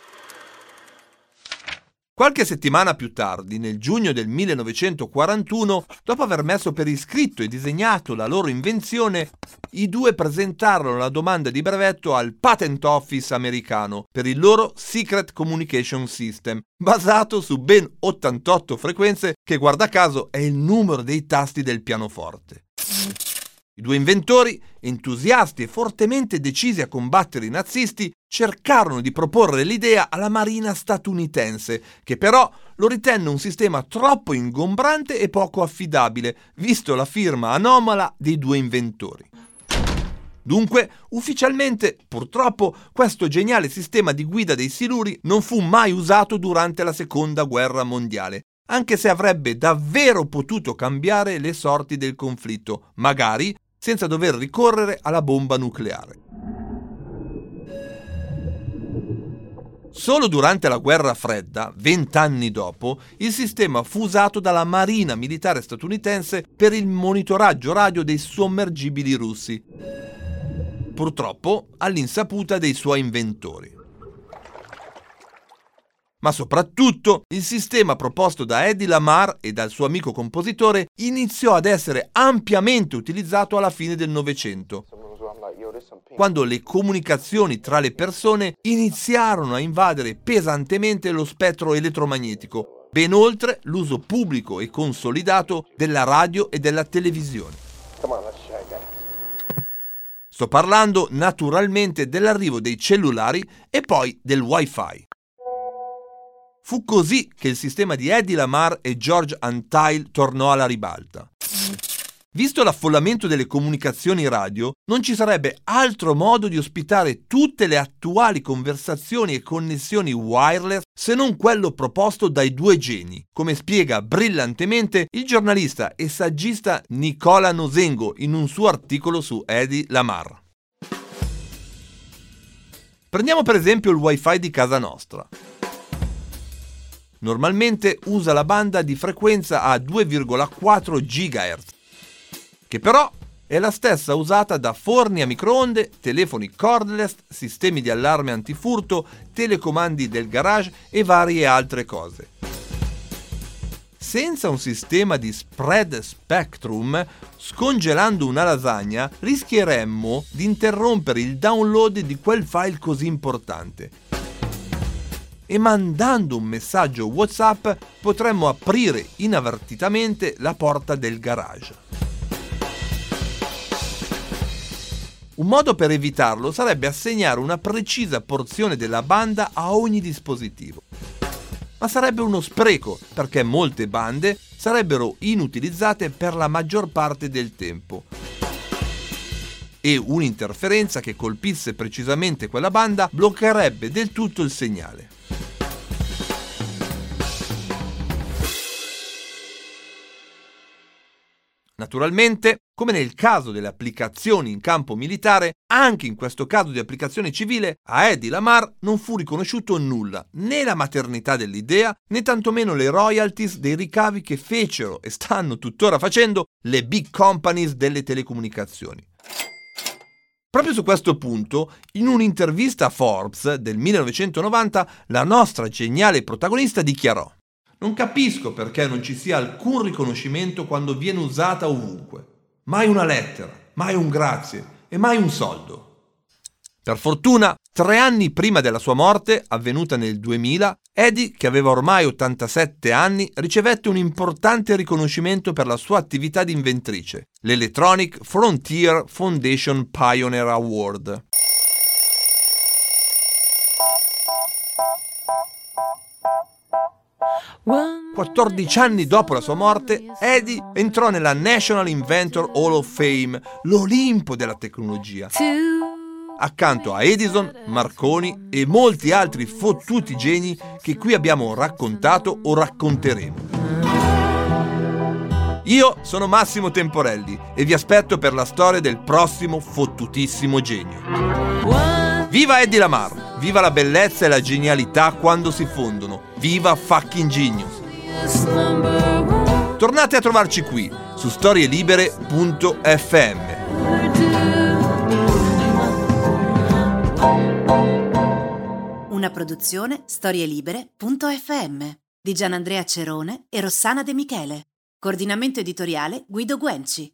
Qualche 2.23 2.45
settimana 2.45 2.95
più 2.95 3.13
tardi, 3.13 3.59
nel 3.59 3.81
giugno 3.81 4.13
del 4.13 4.29
1941, 4.29 5.87
dopo 6.05 6.23
aver 6.23 6.45
messo 6.45 6.73
per 6.73 6.87
iscritto 6.87 7.43
e 7.43 7.49
disegnato 7.49 8.15
la 8.15 8.29
loro 8.29 8.47
invenzione, 8.47 9.29
i 9.71 9.89
due 9.89 10.15
presentarono 10.15 10.99
la 10.99 11.09
domanda 11.09 11.51
di 11.51 11.63
brevetto 11.63 12.15
al 12.15 12.37
Patent 12.39 12.85
Office 12.85 13.35
americano 13.35 14.05
per 14.09 14.27
il 14.27 14.39
loro 14.39 14.73
Secret 14.77 15.33
Communication 15.33 16.07
System, 16.07 16.61
basato 16.77 17.41
su 17.41 17.59
ben 17.59 17.93
88 17.99 18.77
frequenze 18.77 19.35
che 19.43 19.57
guarda 19.57 19.89
caso 19.89 20.31
è 20.31 20.39
il 20.39 20.55
numero 20.55 21.03
dei 21.03 21.27
tasti 21.27 21.65
del 21.65 21.83
pianoforte. 21.83 22.67
I 23.75 23.81
due 23.81 23.97
inventori, 23.97 24.63
entusiasti 24.81 25.63
e 25.63 25.67
fortemente 25.67 26.41
decisi 26.41 26.83
a 26.83 26.89
combattere 26.89 27.47
i 27.47 27.51
nazisti, 27.51 28.13
cercarono 28.29 29.01
di 29.01 29.13
proporre 29.13 29.65
l'idea 29.65 30.11
alla 30.11 30.29
marina 30.29 30.75
statunitense, 30.75 31.83
che 32.05 32.19
però 32.19 32.53
lo 32.77 32.87
ritenne 32.87 33.31
un 33.31 33.39
sistema 33.39 33.83
troppo 33.83 34.35
ingombrante 34.35 35.19
e 35.19 35.31
poco 35.31 35.63
affidabile, 35.63 36.37
visto 36.57 36.95
la 36.95 37.07
firma 37.07 37.53
anomala 37.53 38.15
dei 38.19 38.37
due 38.37 38.59
inventori. 38.59 39.25
Dunque, 40.43 40.91
ufficialmente, 41.11 41.97
purtroppo, 42.07 42.77
questo 42.93 43.27
geniale 43.27 43.71
sistema 43.71 44.13
di 44.13 44.25
guida 44.25 44.55
dei 44.55 44.69
siluri 44.69 45.19
non 45.23 45.41
fu 45.41 45.61
mai 45.61 45.93
usato 45.93 46.37
durante 46.37 46.85
la 46.85 46.93
Seconda 46.93 47.45
Guerra 47.45 47.85
Mondiale, 47.85 48.43
anche 48.67 48.97
se 48.97 49.09
avrebbe 49.09 49.57
davvero 49.57 50.27
potuto 50.27 50.75
cambiare 50.75 51.39
le 51.39 51.53
sorti 51.53 51.97
del 51.97 52.15
conflitto, 52.15 52.93
magari 52.97 53.55
senza 53.83 54.07
dover 54.07 54.37
ricorrere 54.37 54.97
alla 55.03 55.23
bomba 55.23 55.59
nucleare. 55.59 56.21
Solo 59.91 60.29
durante 60.29 60.69
la 60.69 60.79
guerra 60.79 61.15
fredda, 61.15 61.73
vent'anni 61.77 62.53
dopo, 62.53 63.01
il 63.17 63.33
sistema 63.33 63.83
fu 63.83 64.03
usato 64.03 64.39
dalla 64.39 64.63
Marina 64.63 65.17
militare 65.17 65.61
statunitense 65.61 66.45
per 66.55 66.73
il 66.73 66.87
monitoraggio 66.87 67.73
radio 67.73 68.05
dei 68.05 68.19
sommergibili 68.19 69.15
russi, 69.15 69.61
purtroppo 70.95 71.67
all'insaputa 71.79 72.59
dei 72.59 72.75
suoi 72.75 73.01
inventori 73.01 73.81
ma 76.23 76.33
soprattutto 76.33 77.25
il 77.29 77.43
sistema 77.43 77.97
proposto 77.97 78.45
da 78.45 78.67
Eddie 78.67 78.87
Lamar 78.87 79.39
e 79.41 79.53
dal 79.53 79.71
suo 79.71 79.87
amico 79.87 80.13
compositore 80.13 80.89
iniziò 80.97 81.55
ad 81.55 81.67
essere 81.67 82.09
ampiamente 82.13 82.97
utilizzato 82.97 83.57
alla 83.57 83.71
fine 83.71 83.95
del 83.95 84.11
Novecento, 84.11 84.87
quando 86.15 86.45
le 86.45 86.63
comunicazioni 86.63 87.61
tra 87.61 87.81
le 87.81 87.93
persone 87.93 88.55
iniziarono 88.63 89.55
a 89.55 89.59
invadere 89.59 90.15
pesantemente 90.15 91.11
lo 91.11 91.25
spettro 91.25 91.75
elettromagnetico, 91.75 92.89
ben 92.91 93.13
oltre 93.13 93.59
l'uso 93.65 93.99
pubblico 93.99 94.61
e 94.61 94.71
consolidato 94.71 95.67
della 95.77 96.05
radio 96.05 96.51
e 96.51 96.59
della 96.59 96.85
televisione. 96.85 97.57
Sto 100.29 100.49
parlando 100.49 101.09
naturalmente 101.11 102.09
dell'arrivo 102.09 102.61
dei 102.61 102.79
cellulari 102.79 103.43
e 103.69 103.81
poi 103.81 104.19
del 104.23 104.41
wifi. 104.41 105.11
Fu 106.65 106.85
così 106.85 107.29
che 107.35 107.49
il 107.49 107.57
sistema 107.57 107.97
di 107.97 108.09
Eddie 108.09 108.37
Lamar 108.37 108.79
e 108.83 108.97
George 108.97 109.37
Antile 109.41 110.07
tornò 110.13 110.53
alla 110.53 110.67
ribalta. 110.67 111.29
Visto 112.35 112.63
l'affollamento 112.63 113.27
delle 113.27 113.47
comunicazioni 113.47 114.27
radio, 114.27 114.73
non 114.87 115.03
ci 115.03 115.15
sarebbe 115.15 115.59
altro 115.65 116.15
modo 116.15 116.49
di 116.49 116.57
ospitare 116.57 117.27
tutte 117.27 117.67
le 117.67 117.77
attuali 117.77 118.41
conversazioni 118.41 119.35
e 119.35 119.43
connessioni 119.43 120.13
wireless 120.13 120.83
se 120.99 121.15
non 121.15 121.37
quello 121.37 121.73
proposto 121.73 122.29
dai 122.29 122.55
due 122.55 122.79
geni, 122.79 123.23
come 123.35 123.55
spiega 123.55 124.01
brillantemente 124.01 125.09
il 125.11 125.25
giornalista 125.25 125.95
e 125.95 126.09
saggista 126.09 126.83
Nicola 126.91 127.53
Nosengo 127.53 128.15
in 128.19 128.33
un 128.33 128.49
suo 128.49 128.69
articolo 128.69 129.21
su 129.21 129.43
Eddie 129.45 129.85
Lamar. 129.89 130.41
Prendiamo 133.11 133.43
per 133.43 133.57
esempio 133.57 133.91
il 133.91 133.99
wifi 133.99 134.39
di 134.39 134.49
casa 134.49 134.79
nostra. 134.79 135.29
Normalmente 137.23 137.99
usa 138.05 138.33
la 138.33 138.45
banda 138.45 138.83
di 138.83 138.95
frequenza 138.95 139.63
a 139.63 139.77
2,4 139.77 141.01
GHz 141.01 141.65
che 142.73 142.81
però 142.81 143.13
è 143.47 143.59
la 143.59 143.71
stessa 143.71 144.15
usata 144.15 144.57
da 144.57 144.73
forni 144.73 145.21
a 145.21 145.27
microonde, 145.27 145.91
telefoni 146.01 146.49
cordless, 146.49 147.17
sistemi 147.29 147.83
di 147.83 147.91
allarme 147.91 148.33
antifurto, 148.33 149.07
telecomandi 149.35 150.09
del 150.09 150.27
garage 150.27 150.73
e 150.89 151.05
varie 151.05 151.45
altre 151.45 151.85
cose. 151.85 152.29
Senza 153.99 154.49
un 154.49 154.59
sistema 154.59 155.19
di 155.19 155.35
spread 155.35 155.99
spectrum, 155.99 157.07
scongelando 157.37 158.27
una 158.27 158.45
lasagna, 158.45 159.11
rischieremmo 159.19 160.25
di 160.31 160.45
interrompere 160.45 161.21
il 161.21 161.37
download 161.37 161.99
di 161.99 162.17
quel 162.17 162.43
file 162.43 162.79
così 162.79 163.05
importante. 163.05 163.91
E 165.53 165.59
mandando 165.59 166.39
un 166.39 166.45
messaggio 166.45 167.09
WhatsApp 167.09 167.69
potremmo 168.01 168.49
aprire 168.49 169.07
inavvertitamente 169.17 170.35
la 170.39 170.55
porta 170.55 170.95
del 170.95 171.19
garage. 171.19 171.75
Un 175.35 175.47
modo 175.47 175.75
per 175.75 175.91
evitarlo 175.91 176.53
sarebbe 176.53 176.87
assegnare 176.87 177.39
una 177.39 177.59
precisa 177.59 178.23
porzione 178.23 178.77
della 178.77 179.03
banda 179.03 179.51
a 179.53 179.77
ogni 179.77 180.01
dispositivo. 180.01 180.85
Ma 181.81 181.87
sarebbe 181.87 182.23
uno 182.23 182.41
spreco, 182.41 182.99
perché 183.13 183.43
molte 183.43 183.89
bande 183.89 184.39
sarebbero 184.57 185.17
inutilizzate 185.19 186.09
per 186.09 186.35
la 186.35 186.49
maggior 186.49 186.89
parte 186.89 187.29
del 187.29 187.55
tempo. 187.55 188.05
E 189.83 189.99
un'interferenza 189.99 191.01
che 191.01 191.15
colpisse 191.15 191.75
precisamente 191.75 192.47
quella 192.47 192.71
banda 192.71 193.07
bloccherebbe 193.13 193.91
del 193.91 194.13
tutto 194.13 194.41
il 194.41 194.51
segnale. 194.51 195.21
Naturalmente, 201.83 202.59
come 202.77 202.93
nel 202.93 203.13
caso 203.15 203.51
delle 203.51 203.67
applicazioni 203.67 204.53
in 204.53 204.61
campo 204.61 204.95
militare, 204.95 205.55
anche 205.73 206.07
in 206.07 206.15
questo 206.15 206.47
caso 206.47 206.71
di 206.71 206.79
applicazione 206.79 207.33
civile, 207.33 207.79
a 207.89 208.05
Eddie 208.05 208.31
Lamar 208.31 208.73
non 208.83 208.99
fu 208.99 209.17
riconosciuto 209.17 209.79
nulla, 209.79 210.25
né 210.35 210.63
la 210.63 210.77
maternità 210.77 211.37
dell'idea, 211.37 211.93
né 212.11 212.23
tantomeno 212.23 212.75
le 212.75 212.89
royalties 212.89 213.59
dei 213.59 213.75
ricavi 213.75 214.21
che 214.21 214.37
fecero 214.37 215.03
e 215.03 215.11
stanno 215.11 215.59
tuttora 215.59 215.99
facendo 215.99 216.45
le 216.67 216.85
big 216.85 217.11
companies 217.11 217.75
delle 217.75 218.05
telecomunicazioni. 218.05 219.05
Proprio 220.49 220.73
su 220.73 220.85
questo 220.85 221.19
punto, 221.19 221.73
in 221.95 222.07
un'intervista 222.07 222.87
a 222.87 222.91
Forbes 222.91 223.55
del 223.55 223.77
1990, 223.77 224.89
la 225.09 225.25
nostra 225.25 225.67
geniale 225.67 226.23
protagonista 226.23 226.81
dichiarò 226.81 227.29
non 227.83 227.95
capisco 227.95 228.53
perché 228.53 228.87
non 228.87 229.03
ci 229.03 229.17
sia 229.17 229.37
alcun 229.37 229.83
riconoscimento 229.83 230.67
quando 230.67 230.97
viene 230.97 231.19
usata 231.19 231.69
ovunque. 231.69 232.25
Mai 232.65 232.87
una 232.87 233.05
lettera, 233.05 233.51
mai 233.75 233.97
un 233.97 234.09
grazie 234.09 234.65
e 234.89 234.97
mai 234.97 235.17
un 235.17 235.29
soldo. 235.29 235.89
Per 236.81 236.97
fortuna, 236.97 237.57
tre 237.73 237.99
anni 237.99 238.31
prima 238.31 238.61
della 238.61 238.79
sua 238.79 238.95
morte, 238.95 239.45
avvenuta 239.49 239.97
nel 239.97 240.21
2000, 240.21 240.79
Eddie, 240.93 241.33
che 241.37 241.49
aveva 241.49 241.71
ormai 241.71 242.05
87 242.05 242.93
anni, 242.93 243.29
ricevette 243.35 243.89
un 243.89 243.97
importante 243.97 244.77
riconoscimento 244.77 245.53
per 245.53 245.67
la 245.67 245.77
sua 245.77 245.99
attività 245.99 246.45
di 246.45 246.53
inventrice, 246.53 247.29
l'Electronic 247.43 248.19
Frontier 248.23 249.05
Foundation 249.07 249.91
Pioneer 249.91 250.47
Award. 250.47 251.25
14 257.65 258.79
anni 258.81 259.07
dopo 259.07 259.35
la 259.35 259.41
sua 259.41 259.55
morte, 259.55 260.03
Eddie 260.21 260.61
entrò 260.75 261.11
nella 261.11 261.33
National 261.33 261.89
Inventor 261.89 262.51
Hall 262.55 262.73
of 262.73 262.87
Fame, 262.87 263.41
l'Olimpo 263.63 264.35
della 264.35 264.55
tecnologia. 264.55 265.29
Accanto 266.39 266.93
a 266.93 267.05
Edison, 267.05 267.53
Marconi 267.67 268.49
e 268.51 268.67
molti 268.67 269.13
altri 269.13 269.47
fottuti 269.47 270.17
geni 270.17 270.59
che 270.81 270.97
qui 270.97 271.15
abbiamo 271.15 271.55
raccontato 271.55 272.37
o 272.43 272.55
racconteremo. 272.55 273.61
Io 275.65 275.97
sono 276.03 276.27
Massimo 276.27 276.73
Temporelli 276.73 277.39
e 277.55 277.65
vi 277.65 277.73
aspetto 277.73 278.19
per 278.19 278.35
la 278.35 278.45
storia 278.45 278.81
del 278.81 278.99
prossimo 278.99 279.61
fottutissimo 279.61 280.61
genio. 280.61 281.01
Viva 282.29 282.61
Eddie 282.61 282.81
Lamar! 282.81 283.37
Viva 283.39 283.61
la 283.61 283.71
bellezza 283.71 284.25
e 284.25 284.29
la 284.29 284.41
genialità 284.41 285.13
quando 285.13 285.51
si 285.51 285.65
fondono. 285.67 286.32
Viva 286.43 286.75
fucking 286.75 287.31
genius. 287.31 287.79
Tornate 289.79 290.17
a 290.17 290.21
trovarci 290.21 290.63
qui 290.63 290.91
su 291.15 291.29
storielibere.fm. 291.29 293.39
Una 299.11 299.31
produzione 299.31 300.03
storielibere.fm 300.05 301.91
di 302.21 302.33
Gianandrea 302.33 302.83
Cerone 302.83 303.47
e 303.49 303.61
Rossana 303.61 304.03
De 304.03 304.13
Michele. 304.13 304.67
Coordinamento 304.99 305.61
editoriale 305.61 306.25
Guido 306.27 306.59
Guenci. 306.59 307.09